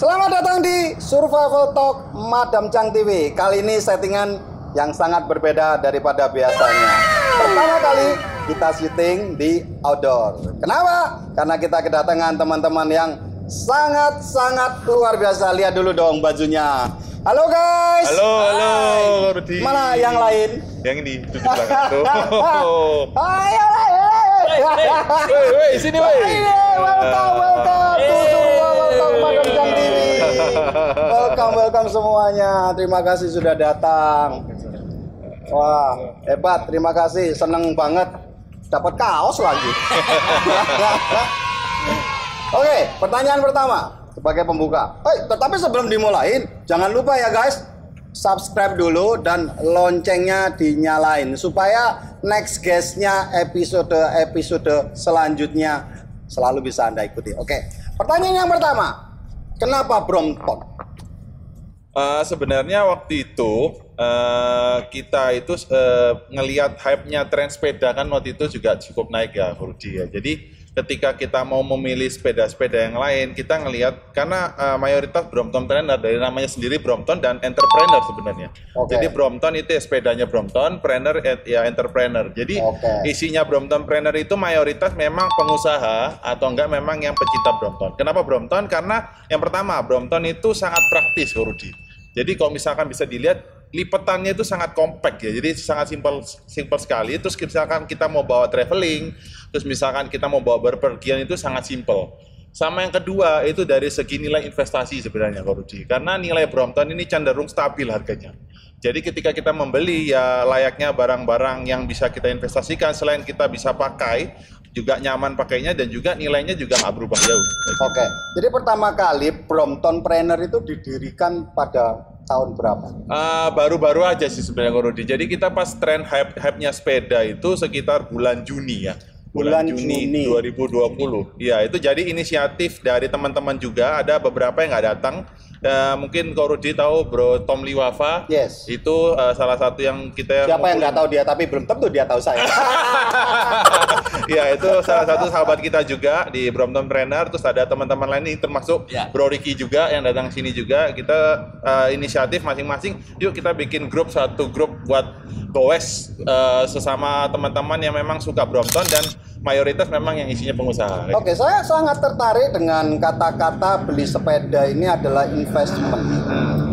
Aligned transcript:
Selamat 0.00 0.32
datang 0.32 0.64
di 0.64 0.96
Survival 0.96 1.76
Talk 1.76 2.16
Madam 2.16 2.72
Chang 2.72 2.88
TV. 2.88 3.36
Kali 3.36 3.60
ini 3.60 3.76
settingan 3.76 4.40
yang 4.72 4.96
sangat 4.96 5.28
berbeda 5.28 5.76
daripada 5.76 6.24
biasanya. 6.24 6.88
Pertama 7.36 7.76
kali 7.84 8.08
kita 8.48 8.68
syuting 8.80 9.36
di 9.36 9.60
outdoor. 9.84 10.56
Kenapa? 10.56 11.20
Karena 11.36 11.54
kita 11.60 11.84
kedatangan 11.84 12.32
teman-teman 12.32 12.88
yang 12.88 13.10
sangat-sangat 13.44 14.88
luar 14.88 15.20
biasa. 15.20 15.52
Lihat 15.52 15.76
dulu 15.76 15.92
dong 15.92 16.24
bajunya. 16.24 16.88
Halo 17.20 17.44
guys. 17.52 18.08
Halo, 18.08 18.30
halo, 18.40 18.72
Rudi. 19.36 19.60
Mana 19.60 20.00
yang 20.00 20.16
lain? 20.16 20.64
Yang 20.80 20.96
ini, 21.04 21.14
di 21.28 21.38
belakang 21.44 21.92
tuh. 21.92 22.04
Ayo, 23.20 23.66
ayo, 23.68 24.08
Woi, 25.28 25.44
woi, 25.52 25.72
sini 25.76 26.00
woi. 26.00 26.16
Ayo, 26.24 26.56
welcome, 26.88 27.32
welcome 27.36 28.29
Welcome, 31.40 31.56
welcome 31.56 31.88
semuanya. 31.88 32.52
Terima 32.76 33.00
kasih 33.00 33.32
sudah 33.32 33.56
datang. 33.56 34.44
Wah, 35.48 36.20
hebat. 36.28 36.68
Terima 36.68 36.92
kasih. 36.92 37.32
Seneng 37.32 37.72
banget. 37.72 38.12
Dapat 38.68 39.00
kaos 39.00 39.40
lagi. 39.40 39.64
Oke, 42.60 42.76
pertanyaan 43.00 43.40
pertama 43.40 43.88
sebagai 44.12 44.44
pembuka. 44.44 45.00
Eh, 45.00 45.24
tetapi 45.32 45.56
sebelum 45.56 45.88
dimulain, 45.88 46.44
jangan 46.68 46.92
lupa 46.92 47.16
ya 47.16 47.32
guys, 47.32 47.64
subscribe 48.12 48.76
dulu 48.76 49.16
dan 49.24 49.48
loncengnya 49.64 50.52
dinyalain 50.60 51.40
supaya 51.40 52.20
next 52.20 52.60
guestnya 52.60 53.32
episode 53.32 53.96
episode 54.20 54.92
selanjutnya 54.92 55.88
selalu 56.28 56.68
bisa 56.68 56.92
anda 56.92 57.00
ikuti. 57.00 57.32
Oke, 57.32 57.64
pertanyaan 57.96 58.44
yang 58.44 58.50
pertama, 58.52 59.16
kenapa 59.56 60.04
Brompton? 60.04 60.69
Eh, 61.90 62.22
sebenarnya 62.22 62.86
waktu 62.86 63.26
itu 63.26 63.82
eh, 63.98 64.78
kita 64.94 65.34
itu 65.34 65.58
eh, 65.66 66.12
ngelihat 66.30 66.78
hype-nya 66.78 67.26
tren 67.26 67.50
sepeda 67.50 67.90
kan 67.90 68.06
waktu 68.06 68.38
itu 68.38 68.46
juga 68.46 68.78
cukup 68.78 69.10
naik 69.10 69.34
ya, 69.34 69.58
Rudi 69.58 69.98
ya. 69.98 70.06
Jadi 70.06 70.54
ketika 70.70 71.18
kita 71.18 71.42
mau 71.42 71.66
memilih 71.66 72.06
sepeda-sepeda 72.06 72.86
yang 72.86 72.96
lain, 72.96 73.34
kita 73.34 73.58
ngelihat 73.58 74.14
karena 74.14 74.54
eh, 74.54 74.78
mayoritas 74.78 75.26
Brompton 75.26 75.66
Trainer 75.66 75.98
dari 75.98 76.16
namanya 76.16 76.46
sendiri 76.46 76.78
Brompton 76.78 77.18
dan 77.18 77.42
Entrepreneur 77.42 78.02
sebenarnya. 78.06 78.48
Oke. 78.78 78.94
Jadi 78.94 79.06
Brompton 79.10 79.58
itu 79.58 79.70
ya 79.74 79.80
sepedanya 79.82 80.26
Brompton, 80.30 80.78
Planner 80.78 81.18
eh, 81.26 81.42
ya 81.42 81.66
Entrepreneur. 81.66 82.30
Jadi 82.30 82.62
Oke. 82.62 83.10
isinya 83.10 83.42
Brompton 83.42 83.82
Planner 83.82 84.14
itu 84.14 84.38
mayoritas 84.38 84.94
memang 84.94 85.26
pengusaha 85.34 86.22
atau 86.22 86.46
enggak 86.46 86.70
memang 86.70 87.02
yang 87.02 87.14
pecinta 87.18 87.50
Brompton. 87.58 87.98
Kenapa 87.98 88.22
Brompton? 88.22 88.70
Karena 88.70 89.10
yang 89.26 89.42
pertama 89.42 89.74
Brompton 89.82 90.22
itu 90.22 90.54
sangat 90.54 90.80
praktis, 90.86 91.34
Rudi. 91.34 91.74
Jadi 92.10 92.34
kalau 92.34 92.50
misalkan 92.50 92.90
bisa 92.90 93.06
dilihat 93.06 93.59
lipetannya 93.70 94.34
itu 94.34 94.42
sangat 94.42 94.74
compact 94.74 95.22
ya. 95.22 95.30
Jadi 95.30 95.54
sangat 95.56 95.94
simpel 95.94 96.22
simpel 96.46 96.78
sekali. 96.78 97.16
Terus 97.18 97.38
misalkan 97.38 97.86
kita 97.86 98.10
mau 98.10 98.26
bawa 98.26 98.50
traveling, 98.50 99.14
terus 99.54 99.64
misalkan 99.66 100.10
kita 100.10 100.26
mau 100.26 100.42
bawa 100.42 100.58
berpergian 100.58 101.22
itu 101.22 101.38
sangat 101.38 101.70
simpel. 101.70 102.14
Sama 102.50 102.82
yang 102.82 102.90
kedua 102.90 103.46
itu 103.46 103.62
dari 103.62 103.86
segi 103.86 104.18
nilai 104.18 104.42
investasi 104.42 105.06
sebenarnya 105.06 105.46
Rudi. 105.46 105.86
Karena 105.86 106.18
nilai 106.18 106.50
Brompton 106.50 106.90
ini 106.90 107.06
cenderung 107.06 107.46
stabil 107.46 107.86
harganya. 107.86 108.34
Jadi 108.80 109.04
ketika 109.04 109.30
kita 109.30 109.52
membeli 109.52 110.10
ya 110.10 110.42
layaknya 110.48 110.90
barang-barang 110.90 111.68
yang 111.68 111.84
bisa 111.84 112.08
kita 112.08 112.32
investasikan 112.32 112.96
selain 112.96 113.22
kita 113.22 113.44
bisa 113.46 113.76
pakai 113.76 114.34
juga 114.72 114.96
nyaman 114.96 115.36
pakainya 115.36 115.76
dan 115.76 115.92
juga 115.92 116.16
nilainya 116.16 116.56
juga 116.56 116.80
nggak 116.80 116.94
berubah 116.96 117.20
jauh. 117.20 117.46
Oke, 117.86 118.06
jadi 118.40 118.48
pertama 118.48 118.96
kali 118.96 119.44
Brompton 119.44 120.00
Planner 120.00 120.40
itu 120.40 120.64
didirikan 120.64 121.52
pada 121.52 122.09
tahun 122.30 122.54
berapa? 122.54 122.86
Ah, 123.10 123.50
baru-baru 123.50 124.06
aja 124.06 124.30
sih 124.30 124.46
sebenarnya 124.46 124.78
Kak 124.78 124.82
Rudi. 124.86 125.02
Jadi 125.02 125.24
kita 125.26 125.50
pas 125.50 125.74
tren 125.74 126.06
hype 126.06 126.38
hype-nya 126.38 126.70
sepeda 126.70 127.26
itu 127.26 127.58
sekitar 127.58 128.06
bulan 128.06 128.46
Juni 128.46 128.86
ya. 128.86 128.94
Bulan 129.34 129.66
Juni. 129.66 130.26
2020. 130.26 131.38
Iya, 131.38 131.66
itu 131.66 131.76
jadi 131.82 132.02
inisiatif 132.06 132.78
dari 132.82 133.10
teman-teman 133.10 133.58
juga. 133.58 133.98
Ada 133.98 134.22
beberapa 134.22 134.62
yang 134.62 134.70
nggak 134.74 134.86
datang. 134.94 135.26
Ya, 135.60 135.92
mungkin 135.92 136.32
Kak 136.32 136.56
Rudi 136.56 136.72
tahu 136.72 137.04
Bro 137.04 137.44
Tom 137.44 137.60
Liwafa. 137.60 138.24
Yes. 138.32 138.64
Itu 138.64 139.12
eh, 139.12 139.32
salah 139.36 139.60
satu 139.60 139.84
yang 139.84 140.08
kita 140.08 140.48
Siapa 140.48 140.66
yang 140.72 140.80
nggak 140.80 140.94
tahu 140.96 141.06
dia 141.12 141.22
tapi 141.22 141.44
belum 141.44 141.68
tentu 141.68 141.86
dia 141.92 142.08
tahu 142.08 142.20
saya. 142.20 142.40
Iya 144.30 144.54
itu 144.54 144.70
salah 144.86 145.02
satu 145.10 145.26
sahabat 145.26 145.58
kita 145.58 145.82
juga 145.82 146.30
di 146.30 146.46
Brompton 146.54 146.86
Trainer 146.86 147.26
terus 147.26 147.42
ada 147.42 147.66
teman-teman 147.66 148.06
lain 148.06 148.24
nih 148.30 148.36
termasuk 148.38 148.86
Ya. 148.86 149.10
Bro 149.10 149.30
Ricky 149.34 149.58
juga 149.58 149.90
yang 149.90 150.06
datang 150.06 150.30
sini 150.30 150.54
juga 150.54 150.94
kita 150.94 151.50
eh, 151.62 151.98
inisiatif 151.98 152.42
masing-masing 152.46 153.02
yuk 153.18 153.34
kita 153.34 153.50
bikin 153.50 153.90
grup 153.90 154.10
satu 154.14 154.46
grup 154.46 154.70
buat 154.86 155.02
goes 155.50 156.14
eh, 156.22 156.64
sesama 156.70 157.26
teman-teman 157.26 157.82
yang 157.82 157.94
memang 157.94 158.22
suka 158.22 158.46
Brompton 158.46 158.86
dan 158.86 159.02
mayoritas 159.40 159.88
memang 159.88 160.20
yang 160.20 160.28
isinya 160.28 160.52
pengusaha. 160.52 161.12
Oke, 161.16 161.32
saya 161.32 161.64
sangat 161.64 161.96
tertarik 161.98 162.52
dengan 162.52 162.92
kata-kata 163.00 163.88
beli 163.88 164.04
sepeda 164.04 164.68
ini 164.68 164.84
adalah 164.84 165.28
investment. 165.32 166.04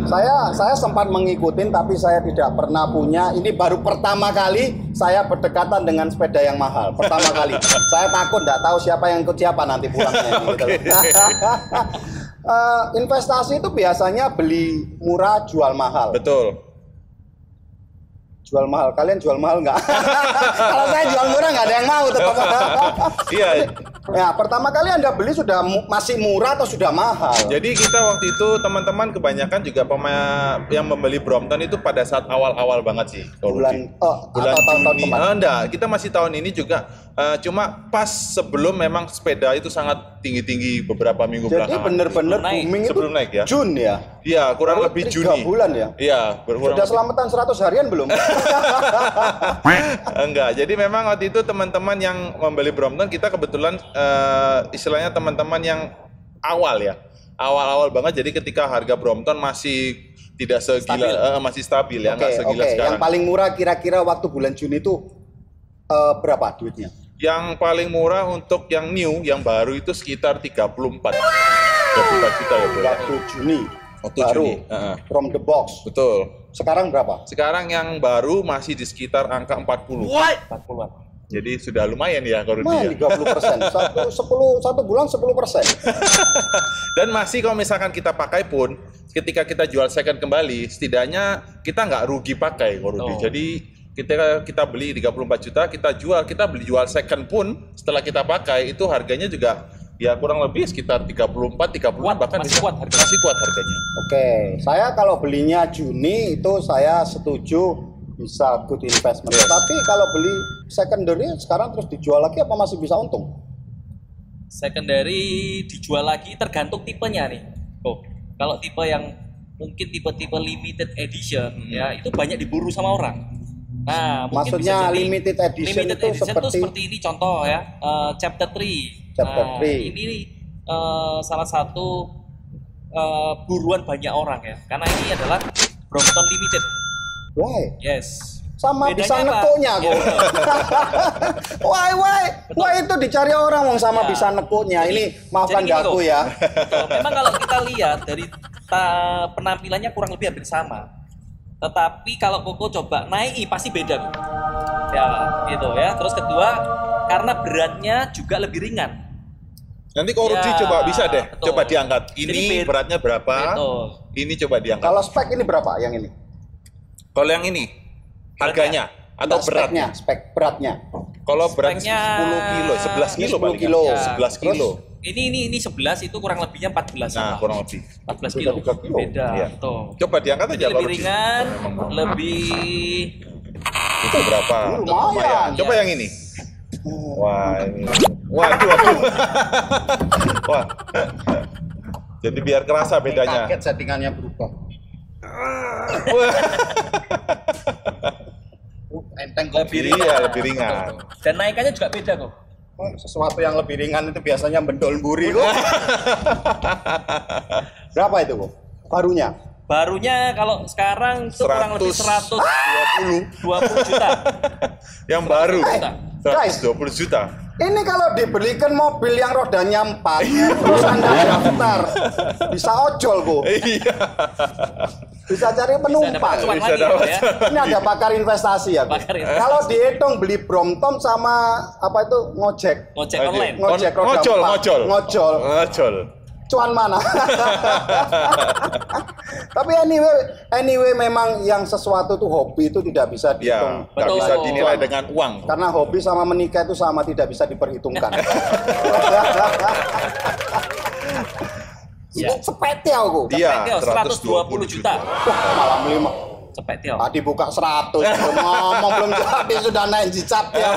Saya 0.08 0.56
saya 0.56 0.72
sempat 0.76 1.12
mengikutin 1.12 1.68
tapi 1.68 2.00
saya 2.00 2.24
tidak 2.24 2.56
pernah 2.56 2.88
punya. 2.88 3.36
Ini 3.36 3.52
baru 3.56 3.84
pertama 3.84 4.32
kali 4.32 4.92
saya 4.96 5.28
berdekatan 5.28 5.84
dengan 5.84 6.08
sepeda 6.08 6.40
yang 6.40 6.56
mahal. 6.56 6.96
Pertama 6.96 7.28
kali. 7.32 7.56
saya 7.92 8.08
takut 8.12 8.44
tidak 8.44 8.60
tahu 8.64 8.78
siapa 8.80 9.06
yang 9.12 9.20
ikut 9.24 9.36
siapa 9.36 9.62
nanti 9.68 9.88
pulangnya. 9.92 10.32
gitu. 10.52 10.66
Eh, 12.48 13.04
investasi 13.04 13.60
itu 13.60 13.68
biasanya 13.76 14.32
beli 14.32 14.88
murah 15.04 15.44
jual 15.44 15.76
mahal. 15.76 16.16
Betul. 16.16 16.67
Jual 18.48 18.64
mahal. 18.66 18.90
Kalian 18.92 19.20
jual 19.20 19.36
mahal 19.36 19.60
nggak? 19.60 19.76
Kalau 20.72 20.86
saya 20.88 21.06
jual 21.06 21.26
murah 21.28 21.50
nggak 21.50 21.66
ada 21.66 21.76
yang 21.76 21.88
mau 21.88 22.06
tetap. 22.08 22.36
Iya. 23.28 23.50
Ya, 24.08 24.32
pertama 24.32 24.72
kali 24.72 24.88
Anda 24.90 25.12
beli 25.12 25.36
sudah 25.36 25.60
mu- 25.60 25.84
masih 25.86 26.16
murah 26.16 26.56
atau 26.56 26.64
sudah 26.64 26.88
mahal? 26.90 27.36
Jadi 27.46 27.76
kita 27.76 28.00
waktu 28.00 28.32
itu 28.32 28.48
teman-teman 28.58 29.12
kebanyakan 29.12 29.60
juga 29.62 29.84
pemain 29.84 30.64
yang 30.70 30.88
membeli 30.88 31.20
Brompton 31.20 31.60
itu 31.60 31.76
pada 31.76 32.08
saat 32.08 32.24
awal-awal 32.26 32.80
banget 32.80 33.08
sih. 33.12 33.24
Bulan- 33.38 33.92
oh, 34.00 34.32
bulan 34.32 34.56
atau 34.56 34.64
tahun-tahun 34.64 34.96
Juni. 34.96 35.04
kemarin? 35.04 35.20
Ah, 35.22 35.32
enggak, 35.34 35.60
kita 35.76 35.86
masih 35.86 36.10
tahun 36.10 36.32
ini 36.34 36.50
juga 36.56 36.88
eh, 37.18 37.38
cuma 37.42 37.64
pas 37.90 38.06
sebelum 38.08 38.72
memang 38.74 39.10
sepeda 39.10 39.52
itu 39.52 39.68
sangat 39.68 40.22
tinggi-tinggi 40.22 40.86
beberapa 40.86 41.26
minggu 41.26 41.50
Jadi 41.50 41.58
belakangan. 41.74 42.08
Sebelum 42.08 42.40
naik. 42.40 42.62
booming 42.62 42.82
itu 42.82 42.92
Sebelum 42.94 43.12
naik 43.12 43.32
ya. 43.34 43.44
Jun 43.44 43.70
ya? 43.74 43.96
Iya, 44.22 44.46
kurang 44.54 44.78
Baru 44.78 44.86
lebih 44.88 45.04
tiga 45.08 45.34
Juni. 45.34 45.42
bulan 45.42 45.70
ya? 45.72 45.88
Iya, 45.98 46.22
berkurang. 46.44 46.76
Sudah 46.76 46.86
selamatan 46.86 47.26
100 47.28 47.66
harian 47.66 47.88
belum? 47.88 48.08
Enggak, 50.20 50.50
jadi 50.56 50.74
memang 50.76 51.08
waktu 51.08 51.30
itu 51.30 51.40
teman-teman 51.42 51.98
yang 51.98 52.18
membeli 52.36 52.70
Brompton 52.70 53.08
kita 53.08 53.28
kebetulan 53.28 53.76
eh, 53.92 54.60
istilahnya 54.72 55.10
teman-teman 55.10 55.62
yang 55.62 55.80
awal 56.40 56.78
ya. 56.78 56.96
Awal-awal 57.38 57.94
banget 57.94 58.20
jadi 58.20 58.34
ketika 58.34 58.66
harga 58.66 58.94
Brompton 58.94 59.38
masih 59.38 60.10
tidak 60.36 60.58
segila 60.60 61.06
Stabil. 61.06 61.14
eh, 61.14 61.40
masih 61.40 61.62
stabil 61.64 62.02
ya, 62.04 62.12
Oke, 62.12 62.20
nggak 62.20 62.30
oke. 62.30 62.38
segila 62.40 62.64
sekarang. 62.66 62.90
Yang 62.90 63.02
paling 63.02 63.22
murah 63.24 63.50
kira-kira 63.54 63.98
waktu 64.02 64.26
bulan 64.28 64.54
Juni 64.54 64.78
itu 64.78 64.94
eh, 65.88 66.14
berapa 66.20 66.58
duitnya? 66.58 66.90
Yang 67.18 67.58
paling 67.58 67.90
murah 67.90 68.30
untuk 68.30 68.70
yang 68.70 68.94
new, 68.94 69.26
yang 69.26 69.42
baru 69.42 69.74
itu 69.74 69.90
sekitar 69.90 70.38
34. 70.38 70.78
34 71.02 72.38
juta 72.38 72.56
ya, 72.56 72.68
Bro. 72.70 72.78
ya? 72.78 72.86
Waktu 72.94 73.14
Juni. 73.34 73.62
Waktu 74.06 74.20
baru. 74.22 74.46
Juni, 74.46 74.54
heeh. 74.70 74.96
From 75.10 75.26
the 75.34 75.42
box. 75.42 75.82
Betul. 75.82 76.30
Sekarang 76.54 76.94
berapa? 76.94 77.26
Sekarang 77.26 77.74
yang 77.74 77.98
baru 77.98 78.46
masih 78.46 78.78
di 78.78 78.86
sekitar 78.86 79.34
angka 79.34 79.58
40. 79.58 80.06
40-an. 80.06 80.90
Jadi 81.28 81.60
sudah 81.60 81.84
lumayan 81.84 82.24
ya 82.24 82.40
kalau 82.46 82.64
Lumayan 82.64 82.94
dia. 82.96 83.10
30 83.10 83.36
persen. 83.36 83.58
Satu, 83.76 84.00
10, 84.08 84.64
satu 84.64 84.82
bulan 84.86 85.06
10 85.12 85.20
persen. 85.36 85.66
Dan 86.98 87.12
masih 87.12 87.44
kalau 87.44 87.58
misalkan 87.58 87.92
kita 87.92 88.16
pakai 88.16 88.48
pun, 88.48 88.80
ketika 89.12 89.44
kita 89.44 89.68
jual 89.68 89.90
second 89.92 90.24
kembali, 90.24 90.70
setidaknya 90.72 91.44
kita 91.66 91.84
nggak 91.84 92.08
rugi 92.08 92.38
pakai 92.38 92.80
kalau 92.80 92.96
Rudi. 92.96 93.14
Oh. 93.18 93.20
Jadi 93.20 93.46
kita 93.98 94.14
kita 94.46 94.64
beli 94.64 94.94
34 94.94 95.10
juta, 95.42 95.66
kita 95.66 95.90
jual, 95.92 96.22
kita 96.22 96.46
beli 96.46 96.64
jual 96.64 96.86
second 96.86 97.26
pun 97.26 97.46
setelah 97.74 98.00
kita 98.00 98.22
pakai 98.22 98.70
itu 98.70 98.86
harganya 98.86 99.26
juga 99.26 99.66
ya 99.98 100.14
kurang 100.14 100.38
lebih 100.40 100.70
sekitar 100.70 101.02
34, 101.02 101.58
30 101.74 101.98
Kuat, 101.98 102.16
bahkan 102.16 102.38
masih 102.38 102.54
bisa- 102.54 102.62
kuat 102.62 102.76
harganya. 102.78 103.02
masih 103.02 103.18
kuat 103.18 103.34
harganya. 103.36 103.78
Oke, 103.98 104.28
saya 104.62 104.88
kalau 104.94 105.18
belinya 105.18 105.66
Juni 105.66 106.38
itu 106.38 106.52
saya 106.62 107.02
setuju 107.02 107.74
bisa 108.14 108.66
good 108.66 108.82
investment. 108.82 109.34
Yes. 109.34 109.46
Tapi 109.46 109.74
kalau 109.84 110.06
beli 110.08 110.34
secondary 110.70 111.26
sekarang 111.38 111.74
terus 111.74 111.86
dijual 111.88 112.22
lagi 112.22 112.38
apa 112.38 112.54
masih 112.54 112.78
bisa 112.78 112.94
untung? 112.94 113.42
secondary 114.48 115.22
dijual 115.68 116.02
lagi 116.02 116.32
tergantung 116.34 116.80
tipenya 116.82 117.28
nih. 117.28 117.44
Oh, 117.84 118.00
kalau 118.36 118.56
tipe 118.58 118.80
yang 118.82 119.12
mungkin 119.58 119.88
tipe-tipe 119.92 120.34
limited 120.34 120.96
edition 120.96 121.52
Hmm. 121.52 121.68
ya 121.68 121.92
itu 121.92 122.08
banyak 122.08 122.40
diburu 122.40 122.70
sama 122.70 122.96
orang. 122.96 123.37
Nah, 123.88 124.28
Maksudnya 124.28 124.92
jadi 124.92 125.00
limited 125.00 125.38
edition 125.40 125.80
limited 125.80 125.96
itu 125.96 126.08
edition 126.12 126.28
seperti- 126.28 126.54
seperti 126.54 126.80
ini 126.86 126.98
contoh 127.00 127.42
ya, 127.42 127.60
eh, 127.80 128.12
chapter 128.18 128.48
3. 128.52 129.16
Chapter 129.16 129.46
nah, 129.48 129.64
3. 129.64 129.96
Ini 129.96 130.04
eh, 130.62 131.18
salah 131.24 131.48
satu 131.48 131.88
eh, 132.90 133.34
buruan 133.46 133.82
banyak 133.82 134.12
orang 134.12 134.44
ya. 134.44 134.60
Karena 134.66 134.84
ini 134.86 135.08
adalah 135.10 135.40
Brompton 135.88 136.26
Limited. 136.26 136.64
Why? 137.34 137.62
Yes. 137.80 138.36
Sama 138.58 138.90
Bedanya 138.90 139.06
bisa 139.06 139.16
nekuknya 139.22 139.74
kok. 139.78 139.86
Ya, 139.86 139.94
why, 141.64 141.90
why? 141.94 142.22
Why 142.52 142.72
itu 142.82 142.94
dicari 142.98 143.30
orang 143.30 143.70
wong 143.70 143.78
sama 143.78 144.02
Ya. 144.02 144.10
bisa 144.10 144.28
nekuknya. 144.32 144.82
Jadi- 144.82 144.92
Ini 144.92 145.04
maafkan 145.30 145.62
jadi 145.62 145.86
kok. 145.86 146.02
ya. 146.02 146.22
Betul. 146.26 146.86
Memang 146.92 147.14
kalau 147.14 147.32
kita 147.38 147.58
lihat 147.64 147.98
dari 148.02 148.26
ta- 148.66 149.30
penampilannya 149.32 149.94
kurang 149.94 150.12
lebih 150.12 150.34
hampir 150.34 150.42
sama. 150.42 150.90
Tetapi 151.58 152.12
kalau 152.16 152.46
Koko 152.46 152.70
coba 152.72 153.10
naik 153.10 153.50
pasti 153.50 153.70
beda. 153.70 153.98
Ya, 154.94 155.06
gitu 155.48 155.68
ya. 155.74 155.98
Terus 155.98 156.14
kedua, 156.14 156.50
karena 157.08 157.34
beratnya 157.36 157.96
juga 158.12 158.38
lebih 158.38 158.62
ringan. 158.62 159.04
Nanti 159.92 160.14
Ko 160.14 160.30
Rudi 160.30 160.46
Ya, 160.46 160.62
coba 160.62 160.86
bisa 160.86 161.10
deh, 161.10 161.26
betul. 161.26 161.46
coba 161.50 161.62
diangkat. 161.66 162.14
Jadi 162.14 162.30
Ini 162.30 162.42
beda- 162.54 162.68
beratnya 162.70 162.98
berapa? 163.02 163.36
Betul. 163.50 163.82
Ini 164.14 164.34
coba 164.46 164.56
diangkat. 164.62 164.86
Kalau 164.86 165.02
spek 165.02 165.28
ini 165.34 165.44
berapa 165.44 165.72
yang 165.82 165.94
ini? 165.98 166.10
Kalau 167.10 167.32
yang 167.34 167.44
ini 167.44 167.64
harganya 168.38 168.94
atau 169.18 169.42
Enggak, 169.42 169.50
beratnya? 169.50 169.86
speknya, 169.90 169.98
spek 169.98 170.20
beratnya. 170.38 170.74
Kalau 171.26 171.46
berat 171.52 171.82
Speknya 171.82 172.00
10 172.22 172.40
kilo, 172.54 172.74
11 172.78 173.12
Ini 173.12 173.18
kilo 173.18 173.36
10 173.36 173.42
paling 173.42 173.60
kilo. 173.60 173.82
Ya. 173.84 173.98
11 174.06 174.34
kilo. 174.38 174.70
Ini 175.00 175.22
ini 175.30 175.40
ini 175.48 175.58
11 175.58 175.78
itu 176.04 176.18
kurang 176.18 176.40
lebihnya 176.40 176.68
14 176.68 176.98
Nah, 176.98 177.08
sama. 177.08 177.38
kurang 177.38 177.58
lebih. 177.62 177.80
14 178.04 178.34
Beda 178.34 178.52
kilo. 178.52 178.74
kilo. 178.76 178.98
Beda. 178.98 179.28
Iya. 179.32 179.48
Tuh. 179.58 179.82
Coba 179.96 180.18
diangkat 180.20 180.48
aja 180.52 180.66
lebih 180.70 180.88
ringan, 180.90 181.46
Memang. 181.64 181.90
lebih 181.94 183.22
Itu 184.04 184.18
berapa? 184.20 184.58
Ini 184.68 184.78
lumayan. 184.84 185.50
Coba 185.56 185.74
yang 185.76 185.90
ini. 185.92 186.08
Wah, 187.14 187.56
ini. 187.64 187.82
Waduh, 188.28 188.68
waduh. 188.68 188.98
Wah. 190.52 190.64
Jadi 192.20 192.40
biar 192.40 192.62
kerasa 192.64 192.98
bedanya. 192.98 193.46
Kaget 193.46 193.62
settingannya 193.64 194.10
berubah. 194.12 194.50
Wah, 196.08 196.32
Uh, 198.88 199.04
enteng 199.20 199.52
kok. 199.52 199.62
lebih 199.62 199.84
Iya, 199.84 199.92
ringan. 199.92 200.20
lebih 200.26 200.42
ringan. 200.44 200.96
Dan 201.20 201.36
naikannya 201.36 201.70
juga 201.70 201.92
beda 201.92 202.14
kok. 202.16 202.32
Oh, 202.78 202.94
sesuatu 202.94 203.42
yang 203.42 203.58
lebih 203.58 203.74
ringan 203.74 204.14
itu 204.14 204.22
biasanya 204.22 204.62
mendol 204.62 205.02
buri 205.02 205.34
kok. 205.34 205.42
Berapa 207.98 208.16
itu 208.22 208.34
kok? 208.38 208.52
Barunya? 208.86 209.34
Barunya 209.66 210.32
kalau 210.38 210.62
sekarang 210.70 211.34
itu 211.34 211.42
kurang 211.42 211.74
lebih 211.74 211.90
100. 211.90 212.38
120 212.38 213.90
juta. 213.90 214.10
Yang 215.12 215.24
baru. 215.26 215.60
Eh, 215.66 215.80
guys. 216.22 216.62
120 216.62 217.00
juta. 217.02 217.47
Ini 217.58 217.82
kalau 217.82 218.14
dibelikan 218.14 218.70
mobil 218.72 219.14
yang 219.14 219.34
rodanya 219.34 219.82
empat, 219.82 220.22
terus 220.30 220.84
anda 220.84 221.10
daftar, 221.10 221.80
bisa 222.48 222.70
ojol 222.70 223.18
kok, 223.20 223.44
Iya. 223.50 223.96
bisa 225.26 225.48
cari 225.52 225.74
penumpang. 225.76 226.38
Bisa 226.38 226.54
lagi 226.54 226.78
dapat 226.78 227.08
ya. 227.10 227.20
Ini 227.50 227.60
ada 227.66 227.80
pakar 227.82 228.14
investasi 228.14 228.78
ya. 228.78 228.86
Bu. 228.86 228.94
Pakar 228.94 229.18
investasi. 229.18 229.42
Kalau 229.42 229.60
dihitung 229.66 230.14
beli 230.18 230.38
Brompton 230.38 231.02
sama 231.02 231.36
apa 231.82 232.06
itu 232.06 232.18
ngojek, 232.32 232.78
Ngojek 232.94 233.20
online. 233.20 233.56
ngojek 233.58 233.92
roda 233.92 234.06
ngojol, 234.08 234.38
empat. 234.38 234.50
ngojol. 234.54 234.82
Ngojol. 234.86 235.34
Ngojol. 235.42 235.96
Cuan 236.48 236.72
mana? 236.72 236.96
Tapi 239.58 239.72
anyway, 239.76 240.18
anyway 240.52 240.92
memang 240.94 241.44
yang 241.44 241.64
sesuatu 241.64 242.16
tuh 242.16 242.30
hobi 242.30 242.70
itu 242.70 242.80
tidak 242.82 243.12
bisa 243.12 243.36
Ya, 243.38 243.60
dihitung. 243.60 243.76
nggak 243.92 244.08
Betul. 244.08 244.20
bisa 244.20 244.34
dinilai 244.44 244.76
dengan 244.78 245.04
uang. 245.12 245.34
Karena 245.46 245.68
hobi 245.70 246.00
sama 246.00 246.24
menikah 246.24 246.64
itu 246.64 246.74
sama 246.74 247.04
tidak 247.04 247.28
bisa 247.28 247.44
diperhitungkan. 247.44 248.12
Ya. 252.18 252.34
Itu 252.34 252.50
sepeti 252.50 252.90
aku. 252.90 253.30
Iya, 253.30 253.78
Cepet, 253.78 254.26
120 254.26 254.66
juta. 254.66 254.98
Wah, 254.98 255.54
malam 255.54 255.82
lima. 255.86 256.10
Cepet 256.58 256.80
ya. 256.82 256.98
Tadi 256.98 257.20
buka 257.22 257.54
100, 257.54 257.94
belum 257.94 258.36
ngomong 258.50 258.92
belum 258.98 259.12
jadi 259.14 259.56
sudah 259.62 259.84
naik 259.86 260.10
jicap 260.10 260.50
ya. 260.52 260.74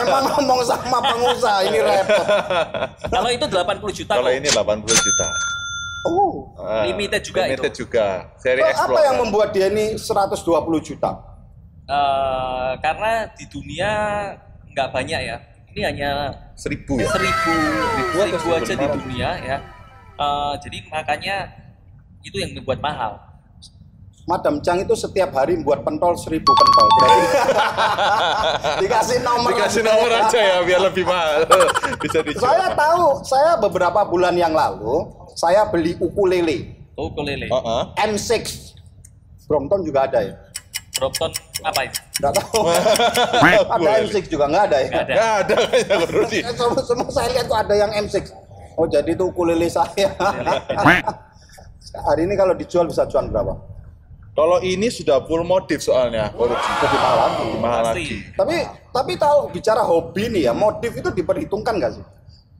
Memang 0.00 0.22
ngomong 0.32 0.64
sama 0.64 0.96
pengusaha 1.04 1.60
ini 1.68 1.76
repot. 1.76 2.24
Kalau 3.04 3.28
itu 3.28 3.44
80 3.44 3.98
juta 4.00 4.12
Kalau 4.16 4.32
ini 4.32 4.48
80 4.48 4.80
juta. 4.80 5.26
Oh. 6.00 6.56
Ah, 6.56 6.88
Limited 6.88 7.20
juga 7.20 7.44
limited 7.44 7.68
itu. 7.68 7.84
juga. 7.84 8.32
Seri 8.40 8.64
Apa 8.64 8.72
Explorer. 8.72 9.04
yang 9.04 9.16
membuat 9.20 9.52
dia 9.52 9.68
ini 9.68 10.00
120 10.00 10.40
juta? 10.80 11.10
Eh, 11.84 12.72
karena 12.80 13.12
di 13.36 13.44
dunia 13.44 13.90
nggak 14.72 14.88
banyak 14.88 15.20
ya. 15.20 15.36
Ini 15.70 15.80
hanya 15.86 16.10
Seribu 16.56 16.96
ya? 16.98 17.06
seribu, 17.12 17.52
Seribu 18.10 18.16
seribu 18.16 18.48
aja 18.56 18.72
di 18.74 18.86
dunia 18.88 19.28
ya. 19.38 19.56
Eh, 20.16 20.52
jadi 20.64 20.78
makanya 20.88 21.36
itu 22.22 22.40
yang 22.40 22.56
membuat 22.56 22.80
mahal. 22.80 23.12
Madam 24.30 24.62
Chang 24.62 24.78
itu 24.78 24.94
setiap 24.94 25.34
hari 25.34 25.58
membuat 25.58 25.82
pentol 25.82 26.14
seribu 26.14 26.54
pentol. 26.54 26.86
Berarti 26.86 27.22
dikasih 28.86 29.18
nomor. 29.26 29.50
Dikasih 29.50 29.82
aja. 29.82 29.90
nomor 29.90 30.10
aja 30.14 30.38
ya 30.38 30.56
biar 30.62 30.80
lebih 30.86 31.02
mahal. 31.02 31.42
Bisa 32.06 32.22
dijual. 32.22 32.46
Saya 32.46 32.70
tahu, 32.78 33.26
saya 33.26 33.58
beberapa 33.58 34.06
bulan 34.06 34.38
yang 34.38 34.54
lalu 34.54 35.10
saya 35.34 35.66
beli 35.66 35.98
ukulele 35.98 36.78
ukulele. 36.94 37.50
Heeh. 37.50 37.82
M6. 38.14 38.30
Brompton 39.50 39.82
juga 39.82 40.06
ada 40.06 40.22
ya? 40.22 40.34
Brompton 41.00 41.30
apa 41.66 41.80
itu? 41.90 41.98
Nggak 42.22 42.32
tahu. 42.38 42.60
ada 43.74 43.90
M6 44.06 44.16
juga 44.30 44.44
nggak 44.46 44.64
ada 44.70 44.76
ya? 44.78 44.88
Nggak 44.88 45.02
ada. 45.02 45.14
Nggak 45.16 45.34
ada 45.34 45.56
kayaknya 45.66 46.52
Semua, 46.54 46.82
semua 46.86 47.08
saya 47.10 47.28
lihat 47.34 47.46
kok 47.50 47.58
ada 47.58 47.74
yang 47.74 47.90
M6. 48.06 48.14
Oh 48.78 48.86
jadi 48.86 49.10
itu 49.10 49.24
ukulele 49.26 49.66
saya. 49.66 50.14
Hari 51.90 52.22
ini 52.22 52.38
kalau 52.38 52.54
dijual 52.54 52.86
bisa 52.86 53.02
cuan 53.10 53.26
berapa? 53.34 53.69
Kalau 54.30 54.62
ini 54.62 54.88
sudah 54.88 55.20
full 55.26 55.42
modif 55.42 55.82
soalnya. 55.82 56.30
Ko 56.32 56.46
Rudi. 56.46 56.70
Lebih 56.80 56.98
mahal 57.02 57.18
lagi. 57.18 57.42
Lebih 57.42 57.60
mahal 57.60 57.82
lagi. 57.82 58.16
Tapi 58.38 58.56
tapi 58.90 59.12
tahu 59.18 59.38
bicara 59.50 59.82
hobi 59.82 60.30
nih 60.30 60.42
ya, 60.48 60.52
modif 60.54 60.92
itu 60.94 61.10
diperhitungkan 61.10 61.74
nggak 61.76 61.92
sih? 61.98 62.04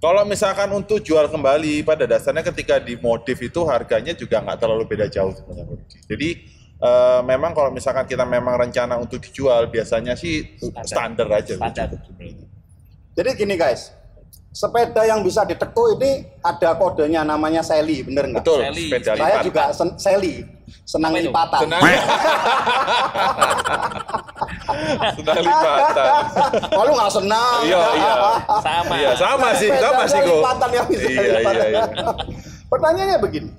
Kalau 0.01 0.25
misalkan 0.25 0.73
untuk 0.73 1.05
jual 1.05 1.29
kembali, 1.29 1.85
pada 1.85 2.09
dasarnya 2.09 2.41
ketika 2.41 2.81
dimodif 2.81 3.37
itu 3.37 3.61
harganya 3.69 4.17
juga 4.17 4.41
nggak 4.41 4.59
terlalu 4.59 4.89
beda 4.89 5.07
jauh 5.13 5.29
sebenarnya. 5.37 5.77
Jadi 6.09 6.29
eh, 6.81 7.21
memang 7.21 7.53
kalau 7.53 7.69
misalkan 7.69 8.09
kita 8.09 8.25
memang 8.25 8.57
rencana 8.57 8.97
untuk 8.97 9.21
dijual, 9.21 9.69
biasanya 9.69 10.17
sih 10.17 10.57
standar, 10.89 11.29
aja. 11.29 11.53
Standar. 11.53 12.01
Jadi 13.13 13.31
gini 13.37 13.55
guys, 13.61 13.93
sepeda 14.51 15.03
yang 15.03 15.23
bisa 15.23 15.43
ditekuk 15.43 15.95
ini 15.95 16.11
ada 16.41 16.75
kodenya 16.75 17.23
namanya 17.23 17.63
Sally, 17.63 18.03
bener 18.03 18.27
nggak? 18.27 18.43
Betul, 18.43 18.61
Sally. 18.61 18.83
sepeda 18.87 19.13
Saya 19.15 19.31
lipat. 19.33 19.45
juga 19.45 19.63
sen 19.71 19.89
Sally, 19.95 20.35
senang 20.83 21.13
Apa 21.13 21.23
lipatan. 21.23 21.61
Senang. 21.63 21.83
Senang 25.13 25.39
lipatan. 25.39 26.07
Oh 26.73 26.83
lu 26.83 26.93
nggak 26.93 27.13
senang? 27.13 27.59
Iya, 27.63 27.83
iya. 27.95 28.13
Sama. 28.59 28.93
Iya, 28.97 29.11
sama 29.15 29.49
sih, 29.55 29.69
sama 29.71 30.03
sih 30.05 30.19
kok. 30.19 30.29
lipatan 30.33 30.71
yang 30.73 30.87
bisa 30.87 31.05
Iya, 31.05 31.21
lipat. 31.37 31.53
iya, 31.53 31.67
iya. 31.69 31.85
Pertanyaannya 32.73 33.19
begini, 33.21 33.51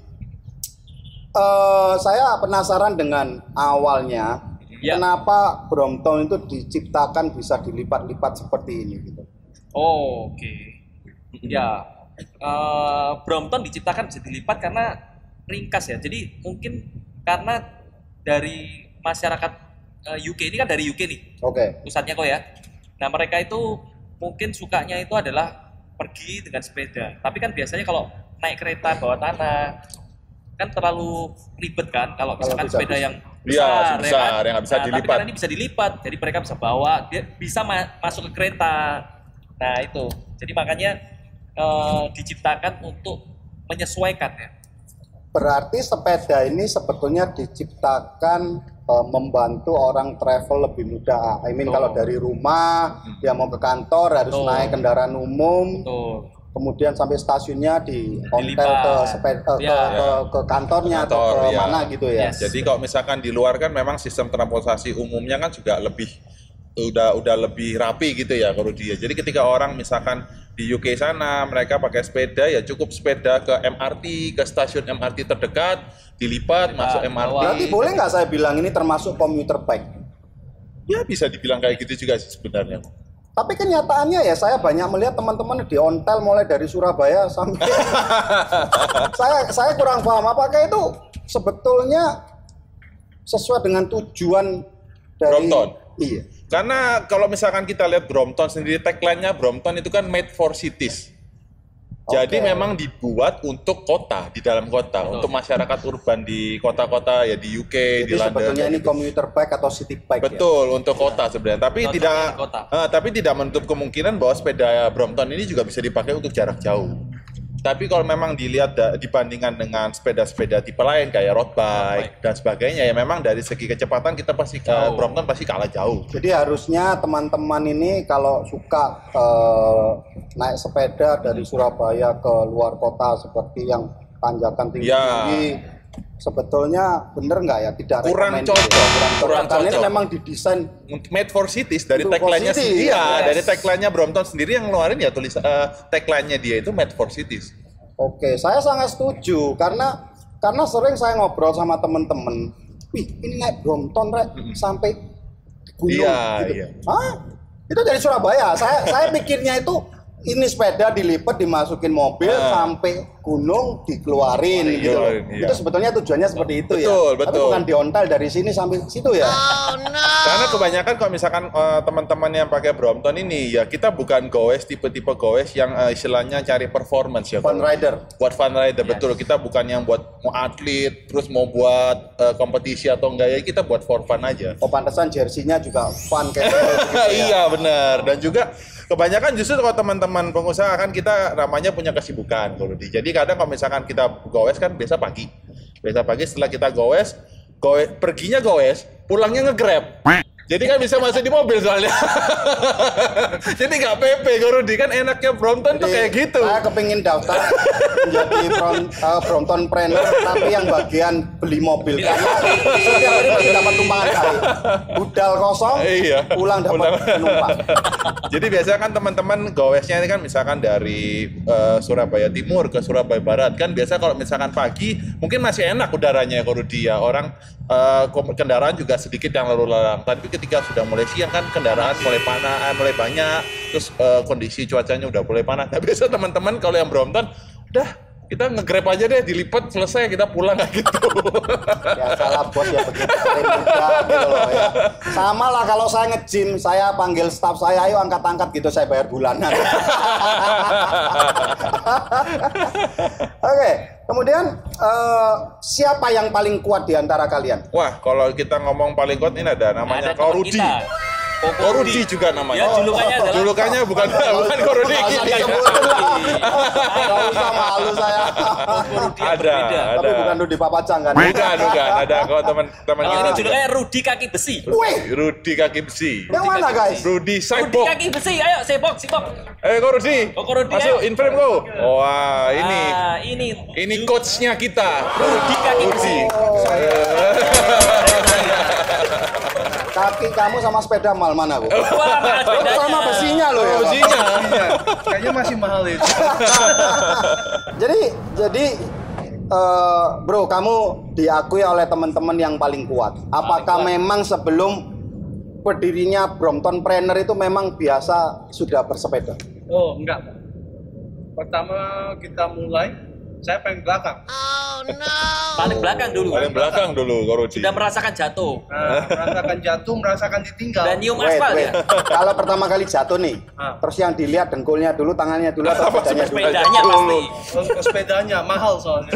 Eh, 1.32 1.94
saya 1.98 2.36
penasaran 2.38 2.94
dengan 2.94 3.40
awalnya 3.54 4.44
Ya. 4.82 4.98
kenapa 4.98 5.64
Brompton 5.70 6.26
itu 6.26 6.36
diciptakan 6.42 7.32
bisa 7.32 7.56
dilipat-lipat 7.56 8.36
seperti 8.36 8.74
ini 8.74 8.96
gitu. 9.02 9.24
Oh, 9.72 10.28
oke. 10.28 10.52
Ya, 11.34 11.88
eh, 12.20 13.12
Brompton 13.24 13.64
diciptakan 13.64 14.12
bisa 14.12 14.20
dilipat 14.20 14.60
karena 14.60 15.00
ringkas 15.48 15.88
ya. 15.88 15.98
Jadi 15.98 16.44
mungkin 16.44 16.92
karena 17.24 17.64
dari 18.22 18.88
masyarakat 19.00 19.52
eh, 20.12 20.20
UK 20.22 20.52
ini 20.52 20.58
kan 20.58 20.68
dari 20.68 20.84
UK 20.86 21.00
nih 21.08 21.20
Oke. 21.40 21.82
pusatnya 21.82 22.14
kok 22.14 22.28
ya. 22.28 22.40
Nah 23.00 23.08
mereka 23.08 23.40
itu 23.40 23.80
mungkin 24.20 24.52
sukanya 24.52 25.00
itu 25.00 25.14
adalah 25.16 25.72
pergi 25.96 26.44
dengan 26.44 26.60
sepeda. 26.60 27.18
Tapi 27.18 27.38
kan 27.40 27.56
biasanya 27.56 27.86
kalau 27.86 28.12
naik 28.38 28.58
kereta 28.58 28.98
bawah 28.98 29.18
tanah 29.18 29.86
kan 30.58 30.70
terlalu 30.70 31.34
ribet 31.58 31.90
kan 31.90 32.14
kalau 32.14 32.38
Kalau 32.38 32.54
misalkan 32.54 32.66
bisa- 32.68 32.76
sepeda 32.78 32.98
yang 33.00 33.16
Iya, 33.42 33.66
besar, 33.66 33.98
besar, 33.98 34.22
kan? 34.22 34.46
yang 34.46 34.58
bisa 34.62 34.76
Nah, 34.78 34.84
dilipat. 34.86 35.02
Tapi 35.02 35.10
karena 35.10 35.26
ini 35.26 35.34
bisa 35.34 35.48
dilipat, 35.50 35.92
jadi 36.06 36.16
mereka 36.22 36.38
bisa 36.46 36.54
bawa, 36.54 36.94
dia 37.10 37.22
bisa 37.26 37.66
ma- 37.66 37.90
masuk 37.98 38.30
ke 38.30 38.32
kereta. 38.38 39.02
Nah 39.58 39.82
itu, 39.82 40.06
jadi 40.38 40.54
makanya 40.54 40.90
eh, 41.56 42.04
diciptakan 42.16 42.84
untuk 42.84 43.28
menyesuaikan 43.68 44.32
ya. 44.36 44.50
Berarti 45.32 45.80
sepeda 45.80 46.44
ini 46.44 46.68
sebetulnya 46.68 47.32
diciptakan 47.32 48.42
eh, 48.68 49.06
membantu 49.08 49.72
orang 49.80 50.20
travel 50.20 50.68
lebih 50.68 50.86
mudah. 50.92 51.40
I 51.48 51.56
mean 51.56 51.72
Betul. 51.72 51.76
kalau 51.80 51.90
dari 51.96 52.16
rumah 52.20 53.00
dia 53.24 53.32
mau 53.32 53.48
ke 53.48 53.56
kantor 53.56 54.10
harus 54.12 54.36
Betul. 54.36 54.48
naik 54.52 54.70
kendaraan 54.76 55.16
umum, 55.16 55.88
Betul. 55.88 56.16
kemudian 56.52 56.92
sampai 56.92 57.16
stasiunnya 57.16 57.80
di 57.80 58.20
Dilipat. 58.20 58.68
ke, 58.84 58.94
sepeda, 59.08 59.40
ke, 59.56 59.64
Ya. 59.64 59.80
ke, 59.96 60.08
ke 60.36 60.40
kantornya 60.52 61.08
atau 61.08 61.16
Kantor, 61.16 61.36
ke 61.40 61.48
ya. 61.48 61.60
mana 61.64 61.80
gitu 61.88 62.08
ya. 62.12 62.28
Yes. 62.28 62.44
Jadi 62.44 62.58
kalau 62.68 62.80
misalkan 62.84 63.24
di 63.24 63.32
luar 63.32 63.56
kan 63.56 63.72
memang 63.72 63.96
sistem 63.96 64.28
transportasi 64.28 64.92
umumnya 65.00 65.40
kan 65.40 65.48
juga 65.56 65.80
lebih 65.80 66.12
udah 66.72 67.16
udah 67.20 67.36
lebih 67.48 67.80
rapi 67.80 68.16
gitu 68.20 68.36
ya 68.36 68.52
kalau 68.52 68.76
dia. 68.76 69.00
Jadi 69.00 69.16
ketika 69.16 69.44
orang 69.48 69.76
misalkan 69.80 70.24
di 70.62 70.70
UK 70.70 70.94
sana 70.94 71.42
mereka 71.50 71.82
pakai 71.82 72.06
sepeda 72.06 72.46
ya 72.46 72.62
cukup 72.62 72.94
sepeda 72.94 73.42
ke 73.42 73.50
MRT 73.66 74.38
ke 74.38 74.44
stasiun 74.46 74.86
MRT 74.86 75.26
terdekat 75.26 75.82
dilipat 76.22 76.78
masuk 76.78 77.02
MRT. 77.02 77.42
Berarti 77.42 77.66
boleh 77.74 77.90
nggak 77.98 78.12
saya 78.14 78.30
bilang 78.30 78.62
ini 78.62 78.70
termasuk 78.70 79.18
commuter 79.18 79.58
bike? 79.66 79.90
Ya 80.86 81.02
bisa 81.02 81.26
dibilang 81.26 81.58
kayak 81.58 81.82
gitu 81.82 82.06
juga 82.06 82.22
sih 82.22 82.30
sebenarnya. 82.30 82.78
Tapi 83.34 83.58
kenyataannya 83.58 84.22
ya 84.22 84.38
saya 84.38 84.62
banyak 84.62 84.86
melihat 84.94 85.18
teman-teman 85.18 85.66
di 85.66 85.82
ontel 85.82 86.22
mulai 86.22 86.46
dari 86.46 86.70
Surabaya 86.70 87.26
sampai 87.26 87.66
saya 89.20 89.50
saya 89.50 89.74
kurang 89.74 90.06
paham 90.06 90.30
apakah 90.30 90.62
itu 90.62 90.84
sebetulnya 91.26 92.22
sesuai 93.26 93.66
dengan 93.66 93.90
tujuan 93.90 94.62
dari 95.18 95.50
Brompton. 95.50 95.68
Iya. 95.98 96.22
Karena 96.52 97.08
kalau 97.08 97.32
misalkan 97.32 97.64
kita 97.64 97.88
lihat 97.88 98.12
Brompton 98.12 98.52
sendiri 98.52 98.84
tagline-nya 98.84 99.32
Brompton 99.32 99.80
itu 99.80 99.88
kan 99.88 100.04
made 100.04 100.28
for 100.36 100.52
cities. 100.52 101.08
Jadi 102.12 102.44
Oke. 102.44 102.50
memang 102.52 102.76
dibuat 102.76 103.40
untuk 103.48 103.88
kota 103.88 104.28
di 104.36 104.44
dalam 104.44 104.68
kota, 104.68 105.08
untuk 105.08 105.32
masyarakat 105.32 105.80
urban 105.88 106.28
di 106.28 106.60
kota-kota 106.60 107.24
ya 107.24 107.40
di 107.40 107.56
UK, 107.56 108.04
Jadi 108.04 108.10
di 108.10 108.14
London. 108.20 108.36
sebetulnya 108.36 108.66
ini 108.68 108.80
gitu. 108.84 108.88
commuter 108.92 109.26
bike 109.32 109.54
atau 109.56 109.70
city 109.72 109.96
bike 109.96 110.20
ya. 110.20 110.28
Betul 110.28 110.66
untuk 110.76 110.96
kota 111.00 111.32
sebenarnya, 111.32 111.72
tapi 111.72 111.88
Kota, 111.88 111.94
tidak 111.96 112.18
kota. 112.36 112.60
eh, 112.68 112.88
tapi 112.92 113.08
tidak 113.16 113.34
menutup 113.40 113.64
kemungkinan 113.64 114.20
bahwa 114.20 114.34
sepeda 114.36 114.92
Brompton 114.92 115.30
ini 115.32 115.48
juga 115.48 115.64
bisa 115.64 115.80
dipakai 115.80 116.12
untuk 116.20 116.36
jarak 116.36 116.60
jauh. 116.60 116.90
Tapi 117.62 117.86
kalau 117.86 118.02
memang 118.02 118.34
dilihat 118.34 118.74
da- 118.74 118.98
dibandingkan 118.98 119.54
dengan 119.54 119.94
sepeda-sepeda 119.94 120.66
tipe 120.66 120.82
lain 120.82 121.14
kayak 121.14 121.30
road 121.38 121.54
bike 121.54 122.18
dan 122.18 122.34
sebagainya 122.34 122.90
ya 122.90 122.94
memang 122.98 123.22
dari 123.22 123.46
segi 123.46 123.70
kecepatan 123.70 124.18
kita 124.18 124.34
pasti 124.34 124.58
eh, 124.58 124.66
Jauh. 124.66 124.98
Brompton 124.98 125.30
pasti 125.30 125.46
kalah 125.46 125.70
jauh. 125.70 126.02
Jadi 126.10 126.34
harusnya 126.34 126.98
teman-teman 126.98 127.62
ini 127.70 128.02
kalau 128.10 128.42
suka 128.50 129.06
eh, 129.14 129.90
naik 130.42 130.58
sepeda 130.58 131.22
dari 131.22 131.46
Surabaya 131.46 132.18
ke 132.18 132.34
luar 132.50 132.82
kota 132.82 133.22
seperti 133.22 133.70
yang 133.70 133.86
tanjakan 134.18 134.70
tinggi-tinggi, 134.70 135.46
sebetulnya 136.22 137.12
bener 137.18 137.38
nggak 137.42 137.60
ya 137.66 137.72
tidak 137.76 137.98
Kurang 138.06 138.34
ya? 138.40 138.54
cocok. 138.54 138.70
kurang 138.70 138.92
cocok 138.94 139.26
Kurang 139.26 139.46
karena 139.50 139.66
ini 139.66 139.72
cocok. 139.74 139.86
memang 139.90 140.04
didesain 140.08 140.60
made 141.10 141.32
for 141.34 141.46
cities 141.50 141.84
dari 141.84 142.06
tagline-nya 142.06 142.54
sendiri 142.54 142.94
ya, 142.94 143.04
yes. 143.20 143.26
dari 143.28 143.42
tagline-nya 143.42 143.90
Brompton 143.90 144.26
sendiri 144.26 144.56
yang 144.56 144.70
ngeluarin 144.70 145.02
ya 145.02 145.10
tulis 145.10 145.34
eh, 145.36 145.68
tagline-nya 145.90 146.38
dia 146.38 146.62
itu 146.62 146.70
made 146.70 146.94
for 146.94 147.10
cities. 147.10 147.52
Oke, 147.98 148.34
saya 148.38 148.58
sangat 148.62 148.98
setuju 148.98 149.54
karena 149.58 150.10
karena 150.42 150.64
sering 150.66 150.98
saya 150.98 151.18
ngobrol 151.22 151.54
sama 151.54 151.78
temen-temen, 151.78 152.50
wih 152.94 153.06
ini 153.22 153.38
naik 153.38 153.62
Brompton 153.62 154.10
rek 154.10 154.30
sampai 154.58 154.98
di 155.62 155.72
gunung 155.78 156.02
Iya, 156.02 156.18
gitu. 156.42 156.54
iya. 156.58 156.68
Hah? 156.90 157.12
Itu 157.70 157.82
dari 157.86 158.00
Surabaya. 158.02 158.58
saya 158.58 158.84
saya 158.90 159.06
pikirnya 159.14 159.62
itu 159.62 159.74
ini 160.24 160.46
sepeda 160.46 160.90
dilipat 160.90 161.36
dimasukin 161.36 161.90
mobil 161.90 162.30
Ah. 162.30 162.62
sampai 162.62 162.94
gunung 163.22 163.86
dikeluarin 163.86 164.66
gitu. 164.72 164.92
loh. 164.92 165.10
Dikeluarin, 165.10 165.24
iya. 165.32 165.46
Itu 165.46 165.54
sebetulnya 165.56 165.90
tujuannya 165.92 166.28
seperti 166.28 166.54
itu 166.60 166.74
ya. 166.76 166.88
Betul, 166.88 167.10
Tapi 167.12 167.22
betul. 167.24 167.44
bukan 167.44 167.64
diontel 167.64 168.04
dari 168.08 168.28
sini 168.28 168.50
sampai 168.50 168.78
situ 168.84 169.12
ya. 169.14 169.30
Karena 170.22 170.46
kebanyakan 170.48 170.94
kalau 170.96 171.12
misalkan 171.12 171.44
eh, 171.48 171.80
teman-teman 171.82 172.32
yang 172.32 172.48
pakai 172.48 172.72
Brompton 172.72 173.16
ini 173.16 173.52
ya 173.52 173.66
kita 173.66 173.90
bukan 173.90 174.26
goes 174.28 174.64
tipe-tipe 174.64 175.14
goes 175.16 175.54
yang 175.54 175.70
eh, 175.72 175.92
istilahnya 175.92 176.42
cari 176.42 176.66
performance 176.66 177.30
ya. 177.30 177.40
Fun 177.40 177.58
kalau- 177.58 177.62
rider. 177.64 177.94
Buat 178.18 178.34
fun 178.34 178.54
rider 178.54 178.84
betul. 178.84 179.14
Kita 179.14 179.38
bukan 179.38 179.66
yang 179.66 179.82
buat 179.82 180.02
mau 180.22 180.34
atlet 180.34 181.06
terus 181.06 181.26
mau 181.28 181.46
buat 181.46 181.98
eh, 182.16 182.34
kompetisi 182.36 182.88
atau 182.88 183.10
enggak 183.12 183.28
ya 183.28 183.40
kita 183.44 183.62
buat 183.62 183.82
for 183.82 184.02
fun 184.04 184.22
aja. 184.22 184.58
Oh 184.58 184.68
pantesan 184.68 185.10
jersinya 185.10 185.58
juga 185.58 185.90
fun 185.90 186.30
kayak 186.30 186.46
gitu 186.46 186.58
ya. 186.58 187.06
iya 187.22 187.42
benar 187.48 187.96
dan 188.02 188.18
juga 188.18 188.42
kebanyakan 188.92 189.40
justru 189.40 189.56
kalau 189.64 189.72
teman-teman 189.72 190.36
pengusaha 190.36 190.76
kan 190.76 190.92
kita 190.92 191.32
namanya 191.40 191.72
punya 191.72 191.96
kesibukan 191.96 192.60
kalau 192.60 192.76
di 192.76 192.92
jadi 192.92 193.08
kadang 193.16 193.40
kalau 193.40 193.48
misalkan 193.48 193.88
kita 193.88 194.04
goes 194.28 194.60
kan 194.60 194.76
biasa 194.76 195.00
pagi. 195.00 195.32
Biasa 195.80 196.04
pagi 196.04 196.28
setelah 196.28 196.52
kita 196.52 196.68
goes 196.76 197.16
goes 197.64 197.88
perginya 198.04 198.44
goes 198.44 198.84
pulangnya 199.08 199.48
ngegrab 199.48 200.04
jadi 200.52 200.64
kan 200.68 200.78
bisa 200.84 201.00
masuk 201.00 201.24
di 201.24 201.32
mobil 201.32 201.64
soalnya 201.64 201.88
jadi 203.60 203.72
nggak 203.72 203.96
PP 204.04 204.26
Gorudi 204.44 204.76
kan 204.76 204.92
enaknya 204.92 205.32
Brompton 205.32 205.80
tuh 205.80 205.88
Jadi, 205.88 205.96
kayak 205.96 206.10
gitu 206.12 206.42
Saya 206.44 206.60
kepingin 206.60 207.00
daftar 207.00 207.40
menjadi 208.12 208.48
Bron, 208.58 208.78
eh, 208.90 209.20
Brompton 209.26 209.62
Planner, 209.70 210.06
tapi 210.26 210.48
yang 210.50 210.66
bagian 210.68 211.14
beli 211.38 211.60
mobil. 211.62 212.02
Karena 212.02 212.32
setiap 212.82 213.12
hari 213.14 213.30
pasti 213.30 213.52
dapat 213.54 213.74
tumpangan 213.78 214.08
kali. 214.10 214.38
Budal 214.98 215.32
kosong, 215.38 215.78
Iya. 215.86 216.20
pulang 216.34 216.60
dapat 216.66 216.98
penumpang. 217.06 217.58
Jadi 218.34 218.46
biasanya 218.48 218.80
kan 218.80 218.92
teman-teman 218.96 219.40
goesnya 219.52 220.00
ini 220.02 220.08
kan 220.08 220.20
misalkan 220.24 220.58
dari 220.64 221.30
eh, 221.30 221.78
Surabaya 221.84 222.32
Timur 222.32 222.72
ke 222.72 222.80
Surabaya 222.82 223.22
Barat 223.22 223.54
kan 223.60 223.76
biasa 223.76 224.00
kalau 224.02 224.16
misalkan 224.16 224.50
pagi 224.56 224.98
mungkin 225.20 225.44
masih 225.44 225.76
enak 225.76 225.92
udaranya 225.92 226.42
ya 226.42 226.44
kalau 226.48 226.64
dia 226.64 226.96
orang 226.98 227.36
eh, 227.68 228.06
kom- 228.10 228.34
kendaraan 228.34 228.74
juga 228.74 228.98
sedikit 228.98 229.30
yang 229.34 229.50
lalu 229.50 229.70
lalang. 229.70 230.02
Tapi 230.02 230.30
ketika 230.32 230.64
sudah 230.66 230.86
mulai 230.86 231.06
siang 231.10 231.30
kan 231.30 231.46
kendaraan 231.52 231.94
mulai 232.02 232.22
panas, 232.22 232.74
mulai 232.78 232.94
banyak, 232.96 233.42
terus 233.74 233.94
eh, 233.98 234.22
kondisi 234.26 234.66
cuacanya 234.66 235.10
udah 235.10 235.22
mulai 235.26 235.44
panas. 235.46 235.68
Nah 235.70 235.80
biasa 235.86 236.10
teman-teman 236.10 236.58
kalau 236.58 236.78
yang 236.78 236.90
Brompton 236.90 237.30
udah 237.72 238.11
kita 238.32 238.48
nge-grab 238.48 238.88
aja 238.88 239.12
deh 239.12 239.20
dilipat 239.28 239.68
selesai 239.68 240.08
kita 240.08 240.24
pulang 240.24 240.56
kayak 240.56 240.72
gitu. 240.80 241.04
Ya 242.00 242.16
salah 242.16 242.48
bos 242.48 242.64
ya 242.64 242.80
begitu 242.88 243.12
gitu 243.12 244.28
loh 244.32 244.48
ya. 244.48 244.68
Sama 245.12 245.52
lah 245.52 245.68
kalau 245.68 245.92
saya 245.92 246.16
nge-gym, 246.16 246.56
saya 246.56 246.96
panggil 246.96 247.28
staff 247.28 247.60
saya, 247.60 247.92
ayo 247.92 248.00
angkat-angkat 248.00 248.56
gitu 248.56 248.72
saya 248.72 248.88
bayar 248.88 249.12
bulanan. 249.12 249.52
Oke, 253.52 253.72
kemudian 254.08 254.44
eh, 254.80 255.34
siapa 255.60 256.08
yang 256.16 256.32
paling 256.32 256.64
kuat 256.64 256.88
di 256.88 256.96
antara 256.96 257.28
kalian? 257.28 257.68
Wah 257.76 258.00
kalau 258.00 258.32
kita 258.32 258.64
ngomong 258.64 258.96
paling 258.96 259.20
kuat 259.20 259.36
ini 259.36 259.52
ada 259.52 259.76
namanya 259.76 260.16
Ada 260.16 260.20
Korudi. 260.20 260.56
kita. 260.56 261.11
Korudi 261.42 262.06
juga 262.06 262.30
Ya, 262.30 262.38
namanya. 262.38 262.66
julukannya 262.72 263.16
adalah 263.18 263.34
Julukannya 263.34 263.82
bukan 263.84 264.08
bukan 264.08 264.60
Korudi. 264.62 264.98
Nggak 266.22 267.26
usah 267.28 267.50
malu 267.52 267.92
saya. 267.92 268.24
Korudi 268.84 269.22
Ada, 269.22 269.54
ada. 269.64 269.82
Tapi 269.98 270.12
bukan 270.16 270.36
Rudi 270.38 270.56
Papacang 270.56 271.00
kan? 271.02 271.14
Bukan, 271.14 271.56
bukan. 271.60 271.90
Ada 271.98 272.18
kok 272.24 272.42
teman-teman 272.44 273.04
Kalau 273.04 273.12
kita. 273.12 273.22
ini 273.24 273.32
julukannya 273.36 273.70
Rudi 273.72 274.00
kaki 274.02 274.26
besi. 274.30 274.56
Wih, 274.64 274.98
Rudi 275.12 275.52
kaki 275.56 275.80
besi. 275.82 276.12
yang 276.28 276.46
mana 276.46 276.70
guys? 276.70 277.02
Rudi 277.02 277.20
Rudi 277.32 277.36
sidebox. 277.40 277.86
kaki 277.88 278.06
besi, 278.10 278.34
ayo 278.38 278.60
sebok, 278.62 278.94
sebok. 278.98 279.24
Eh, 279.62 279.78
kok 279.78 279.92
Rudi? 279.92 280.18
Oh, 280.34 280.44
kok 280.44 280.54
Rudi, 280.56 280.72
Masuk 280.72 281.00
in 281.02 281.14
frame 281.14 281.34
kok. 281.34 281.60
Wah, 281.76 282.50
ini 282.52 282.80
Ah, 282.92 283.18
ini 283.20 283.48
ini 283.76 283.96
coachnya 284.04 284.54
kita. 284.54 284.90
Rudi 285.16 285.56
kaki 285.58 285.86
besi. 285.88 286.16
Kaki 290.02 290.28
kamu 290.34 290.58
sama 290.58 290.82
sepeda 290.82 291.14
mal 291.14 291.38
mana 291.38 291.62
bu? 291.62 291.70
Wah, 292.00 292.18
Oh, 292.42 292.74
sama 292.74 293.00
besinya 293.06 293.54
loh 293.54 293.62
ya. 293.62 293.78
Bang? 293.78 293.86
Coachnya. 293.86 294.22
Kayaknya 295.06 295.32
masih 295.38 295.56
mahal 295.62 295.82
itu. 295.86 296.02
Jadi 297.82 298.00
jadi 298.38 298.66
eh, 299.50 300.08
bro 300.26 300.46
kamu 300.50 300.76
diakui 301.18 301.62
oleh 301.62 301.86
teman-teman 301.86 302.38
yang 302.38 302.54
paling 302.58 302.90
kuat. 302.90 303.18
Apakah 303.30 303.82
kuat. 303.82 303.90
memang 303.90 304.22
sebelum 304.26 304.90
berdirinya 305.62 306.38
Brompton 306.38 306.82
Planner 306.82 307.18
itu 307.22 307.38
memang 307.38 307.78
biasa 307.78 308.50
sudah 308.50 308.82
bersepeda? 308.86 309.38
Oh, 309.70 309.98
enggak. 309.98 310.26
Pertama 311.38 311.78
kita 312.22 312.50
mulai, 312.50 312.94
saya 313.42 313.58
paling 313.60 313.82
belakang. 313.82 314.18
Paling 315.58 315.80
belakang 315.84 316.10
dulu. 316.12 316.30
Paling 316.32 316.54
belakang 316.54 316.90
dulu 316.94 317.16
kok 317.24 317.36
Rudi. 317.36 317.58
Sudah 317.58 317.72
merasakan 317.72 318.14
jatuh 318.14 318.54
Nah, 318.64 319.02
merasakan 319.04 319.58
jatuh, 319.60 319.96
merasakan 319.96 320.40
ditinggal. 320.44 320.84
dan 320.84 320.96
nyium 320.98 321.18
Wait, 321.18 321.36
aspal 321.36 321.52
wait. 321.52 321.66
ya. 321.66 321.72
Kalau 322.16 322.34
pertama 322.34 322.66
kali 322.66 322.86
jatuh 322.86 323.18
nih, 323.18 323.36
Ah. 323.56 323.78
terus 323.78 323.96
yang 323.98 324.14
dilihat 324.14 324.48
dengkulnya 324.48 324.94
dulu, 324.94 325.12
tangannya 325.12 325.50
dulu 325.52 325.68
atau 325.68 325.90
sepedanya 325.90 326.24
dulu? 326.24 326.38
Sepedanya 326.38 326.82
pasti. 326.84 327.20
Sepedanya 327.82 328.38
mahal 328.42 328.74
soalnya. 328.78 329.14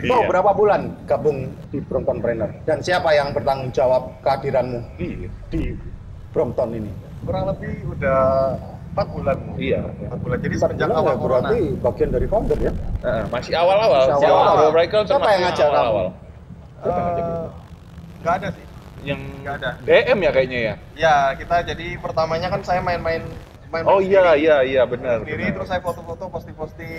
Iya. 0.00 0.16
Oh, 0.16 0.24
berapa 0.24 0.56
bulan 0.56 0.96
gabung 1.04 1.44
di 1.68 1.76
Brompton 1.78 2.24
Trainer? 2.24 2.48
Dan 2.64 2.80
siapa 2.80 3.12
yang 3.12 3.36
bertanggung 3.36 3.68
jawab 3.68 4.16
kehadiranmu 4.24 4.80
Iya. 4.96 5.28
di 5.52 5.76
Brompton 6.32 6.72
ini? 6.72 6.88
Kurang 7.20 7.52
lebih 7.52 7.84
udah 7.84 8.56
4 8.96 9.12
bulan. 9.12 9.36
Iya. 9.60 9.84
4 10.08 10.24
bulan. 10.24 10.38
Jadi 10.40 10.54
Empat 10.56 10.64
semenjak 10.72 10.88
bulan 10.88 10.96
awal 10.96 11.12
ya, 11.12 11.20
berarti 11.20 11.58
corona. 11.60 11.82
bagian 11.84 12.10
dari 12.16 12.26
founder 12.32 12.58
ya? 12.58 12.72
Heeh, 13.04 13.22
masih 13.28 13.52
awal-awal. 13.52 14.02
Masih 14.08 14.28
awal-awal. 14.32 14.66
Bro 14.72 14.80
Siapa 15.04 15.28
yang 15.28 15.42
ngajak 15.44 15.66
kamu? 15.68 15.76
awal-awal. 15.76 16.06
Eh, 16.80 17.44
nggak 18.24 18.34
ada 18.40 18.48
sih. 18.56 18.64
Yang 19.02 19.20
Nggak 19.40 19.54
ada. 19.56 19.70
DM 19.80 20.18
ya 20.18 20.30
kayaknya 20.30 20.58
ya. 20.60 20.74
Ya, 20.94 21.14
kita 21.32 21.56
jadi 21.64 21.96
pertamanya 21.96 22.48
kan 22.48 22.60
saya 22.60 22.78
main-main 22.78 23.24
main 23.66 23.84
Oh 23.84 23.98
iya 23.98 24.20
sendiri. 24.28 24.42
iya 24.42 24.56
iya 24.62 24.82
benar. 24.82 25.20
sendiri 25.20 25.44
benar. 25.44 25.54
terus 25.56 25.68
saya 25.68 25.80
foto-foto 25.80 26.24
posting-posting 26.26 26.90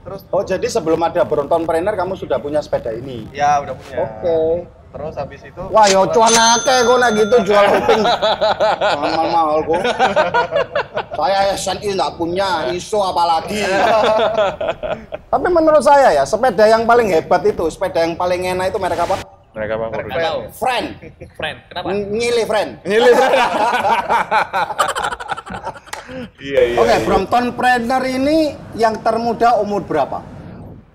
terus 0.00 0.20
Oh, 0.26 0.40
jadi 0.40 0.64
sebelum 0.64 0.98
ada 1.00 1.20
Brompton 1.20 1.62
Trainer 1.62 1.92
kamu 1.92 2.14
sudah 2.14 2.36
punya 2.36 2.58
sepeda 2.58 2.90
ini? 2.90 3.28
ya 3.28 3.60
udah 3.60 3.74
punya 3.74 3.96
Oke. 4.00 4.64
terus 4.88 5.14
habis 5.14 5.40
itu 5.42 5.62
Wah, 5.68 5.84
yo 5.84 6.08
cuan 6.08 6.32
akeh 6.32 6.78
kok 6.80 6.96
nek 6.96 7.10
gitu 7.14 7.36
jual 7.44 7.60
kuping. 7.68 8.02
Mahal-mahal 8.88 9.58
kok. 9.60 9.80
Saya 11.12 11.38
SNI 11.52 11.88
nggak 11.92 12.12
punya, 12.14 12.48
ISO 12.70 13.02
apalagi. 13.02 13.60
Tapi 15.28 15.46
menurut 15.46 15.82
saya 15.82 16.14
ya, 16.14 16.24
sepeda 16.24 16.64
yang 16.64 16.82
paling 16.82 17.04
hebat 17.06 17.44
itu, 17.44 17.68
sepeda 17.68 18.00
yang 18.00 18.14
paling 18.14 18.48
enak 18.48 18.72
itu 18.72 18.78
merek 18.78 18.96
apa? 18.98 19.20
Mereka 19.58 19.72
apa? 19.74 19.84
Nggak 19.90 20.22
tahu. 20.22 20.40
Friend. 20.54 20.86
Friend, 21.34 21.58
kenapa? 21.66 21.86
Ng- 21.90 22.06
Ngili 22.14 22.42
friend. 22.46 22.70
Iya 26.40 26.60
iya. 26.72 26.76
Oke, 26.80 26.88
iya. 26.88 27.04
Brompton 27.04 27.52
Planner 27.52 28.00
ini 28.08 28.56
yang 28.74 28.96
termuda 29.04 29.60
umur 29.60 29.84
berapa? 29.84 30.24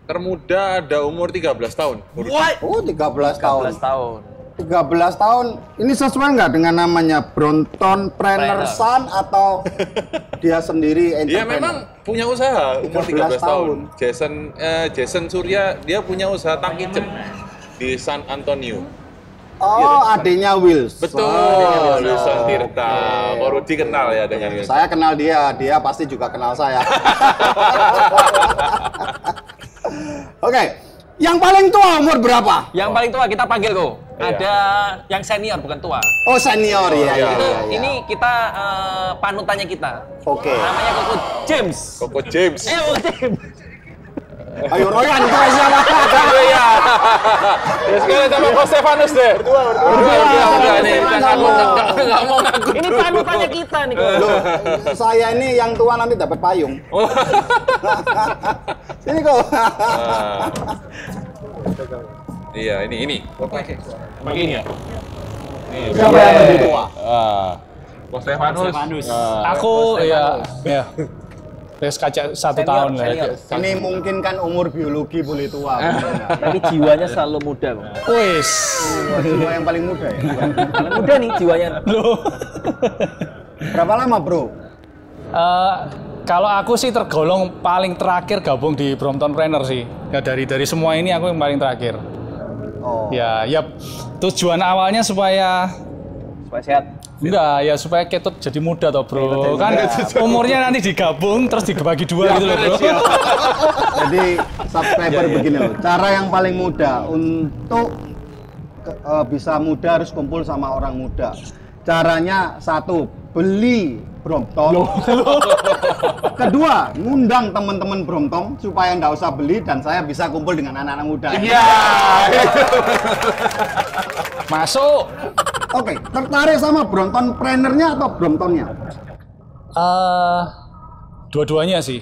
Termuda 0.09 0.81
ada 0.81 1.05
umur 1.05 1.29
13 1.29 1.53
tahun. 1.69 1.97
Korudi. 2.17 2.33
Oh, 2.65 2.81
13 2.81 3.37
tahun. 3.37 3.63
13 3.77 3.77
tahun. 3.77 4.19
13 4.53 4.69
tahun. 5.17 5.45
Ini 5.77 5.93
sesuai 5.93 6.27
nggak 6.33 6.51
dengan 6.53 6.73
namanya 6.77 7.21
Brompton 7.21 8.09
Planner 8.13 8.65
Planner. 8.65 8.69
Son 8.69 9.05
atau 9.05 9.61
dia 10.43 10.61
sendiri 10.61 11.13
Dia 11.25 11.45
entrepreneur? 11.45 11.49
memang 11.57 11.75
punya 12.01 12.25
usaha 12.25 12.81
umur 12.81 13.01
13 13.05 13.37
13 13.37 13.37
tahun. 13.39 13.77
Jason 13.97 14.33
eh, 14.57 14.85
Jason 14.93 15.25
Surya 15.25 15.77
dia 15.79 16.01
punya 16.01 16.25
usaha 16.25 16.57
tang 16.57 16.73
kitchen 16.73 17.05
di 17.77 17.97
San 17.97 18.21
Antonio. 18.29 18.83
Oh, 19.63 20.03
adiknya 20.11 20.59
Wilson. 20.59 21.07
Betul, 21.07 22.03
Wilson 22.03 22.37
Tirta. 22.49 22.91
Kok 23.39 23.49
Rudi 23.53 23.73
kenal 23.79 24.11
ya 24.11 24.27
dengan 24.27 24.51
Wilson? 24.59 24.67
Saya 24.75 24.85
kenal 24.91 25.15
dia, 25.15 25.55
dia 25.55 25.79
pasti 25.79 26.03
juga 26.03 26.27
kenal 26.27 26.51
saya. 26.51 26.83
Oke, 30.43 30.63
yang 31.21 31.37
paling 31.39 31.71
tua 31.71 32.03
umur 32.03 32.17
berapa? 32.19 32.67
Yang 32.75 32.89
paling 32.91 33.09
tua 33.13 33.25
kita 33.29 33.45
panggil 33.47 33.71
kok. 33.71 33.93
Iya. 34.13 34.29
Ada 34.29 34.55
yang 35.09 35.23
senior 35.25 35.57
bukan 35.61 35.79
tua. 35.79 35.99
Oh 36.29 36.37
senior 36.37 36.91
ya. 36.93 36.99
iya. 36.99 37.13
iya, 37.15 37.29
Itu 37.33 37.45
iya, 37.47 37.59
iya. 37.63 37.75
ini 37.79 37.91
kita 38.09 38.33
eh, 38.51 39.09
panutannya 39.23 39.65
kita. 39.65 39.91
Oke. 40.27 40.51
Namanya 40.53 40.91
Koko 40.99 41.15
James. 41.47 41.77
Koko 42.01 42.19
James. 42.27 42.61
Eh, 42.67 42.77
Koko 42.77 42.95
James. 42.99 43.39
Ayo 44.53 44.87
Royan 44.87 45.19
itu 45.19 45.37
siapa? 45.49 45.79
Iya. 46.33 46.65
Ya 47.83 47.97
sekali 47.99 48.25
sama 48.29 48.47
Kok 48.53 48.65
Stefanus 48.69 49.11
deh. 49.11 49.33
Berdua, 49.41 49.61
berdua. 49.65 50.45
Berdua, 50.53 50.75
nih. 50.79 50.97
Stefanus. 51.01 51.55
Nggak 51.97 52.21
mau- 52.29 52.41
ngaku. 52.41 52.69
Ini 52.73 52.87
panutannya 52.93 53.47
kita 53.49 53.79
nih. 53.89 53.95
Loh, 53.97 54.37
saya 54.93 55.27
ini 55.33 55.47
yang 55.57 55.71
tua 55.73 55.93
nanti 55.97 56.13
dapat 56.13 56.37
payung. 56.37 56.73
Sini 59.03 59.19
kok. 59.19 59.37
Ah. 59.51 60.47
Iya, 62.53 62.75
ini 62.85 62.95
ini. 63.03 63.17
Pakai 63.35 63.73
ini 64.37 64.53
ya. 64.53 64.63
Siapa 65.91 66.13
yang 66.15 66.35
lebih 66.45 66.57
tua? 66.69 66.83
Ah. 67.01 67.51
Kok 68.13 68.21
Stefanus. 68.21 68.73
Ah. 69.09 69.57
Aku 69.57 69.97
ya, 69.99 70.37
ya. 70.61 70.83
Terus 71.83 71.99
kaca 71.99 72.31
satu 72.31 72.63
Senior, 72.63 72.71
tahun 72.71 72.91
lah. 72.95 73.05
senior. 73.11 73.59
Ini 73.59 73.71
mungkin 73.83 74.15
kan 74.23 74.39
umur 74.39 74.71
biologi 74.71 75.19
boleh 75.19 75.51
tua. 75.51 75.83
bener. 75.83 76.31
Tapi 76.31 76.57
jiwanya 76.71 77.07
selalu 77.11 77.37
muda. 77.43 77.69
Wis. 78.07 78.49
Wah, 79.11 79.19
jiwa 79.19 79.49
yang 79.51 79.65
paling 79.67 79.83
muda 79.83 80.07
ya. 80.07 80.19
Muda 80.95 81.13
nih 81.19 81.29
jiwanya. 81.35 81.67
Loh. 81.83 82.23
Berapa 83.75 83.93
lama 83.99 84.15
bro? 84.23 84.43
Eh, 85.35 85.75
kalau 86.23 86.47
aku 86.47 86.79
sih 86.79 86.87
tergolong 86.87 87.51
paling 87.59 87.99
terakhir 87.99 88.39
gabung 88.39 88.79
di 88.79 88.95
Brompton 88.95 89.35
Planner 89.35 89.67
sih. 89.67 89.83
Ya 90.15 90.23
dari 90.23 90.47
dari 90.47 90.63
semua 90.63 90.95
ini 90.95 91.11
aku 91.11 91.35
yang 91.35 91.39
paling 91.43 91.59
terakhir. 91.59 91.99
Oh. 92.79 93.11
Ya, 93.11 93.43
ya 93.43 93.59
tujuan 94.23 94.63
awalnya 94.63 95.03
supaya 95.03 95.67
Supaya 96.53 96.69
sehat. 96.69 96.85
enggak 97.17 97.57
ya 97.65 97.73
supaya 97.81 98.03
ketut 98.05 98.37
jadi 98.37 98.61
muda 98.61 98.93
toh 98.93 99.01
bro. 99.09 99.57
Kan 99.57 99.73
umurnya 100.21 100.69
nanti 100.69 100.85
digabung 100.85 101.49
terus 101.49 101.65
dibagi 101.65 102.05
dua 102.05 102.37
gitu 102.37 102.45
loh 102.45 102.57
bro. 102.61 102.77
Jadi 104.05 104.37
subscriber 104.69 105.25
begini 105.33 105.57
loh, 105.57 105.73
cara 105.81 106.13
yang 106.13 106.29
paling 106.29 106.53
mudah 106.53 107.09
untuk 107.09 107.89
ke- 108.85 108.97
eh, 109.01 109.23
bisa 109.33 109.57
muda 109.57 109.97
harus 109.97 110.13
kumpul 110.13 110.45
sama 110.45 110.77
orang 110.77 110.93
muda. 110.93 111.33
Caranya 111.81 112.61
satu, 112.61 113.09
beli 113.33 113.97
Brompton. 114.21 114.85
Kedua, 116.39 116.93
ngundang 116.95 117.49
teman-teman 117.49 118.05
Brompton 118.05 118.55
supaya 118.55 118.93
nggak 118.93 119.17
usah 119.17 119.33
beli 119.33 119.57
dan 119.59 119.81
saya 119.81 120.05
bisa 120.05 120.29
kumpul 120.29 120.53
dengan 120.53 120.79
anak-anak 120.79 121.07
muda. 121.09 121.27
Iya. 121.33 121.65
Masuk. 124.53 125.09
Oke, 125.73 125.93
tertarik 125.97 126.57
sama 126.61 126.85
Brompton 126.85 127.33
Plannernya 127.33 127.97
atau 127.97 128.07
Bromptonnya? 128.13 128.67
eh 129.73 130.41
dua-duanya 131.33 131.81
sih. 131.81 131.97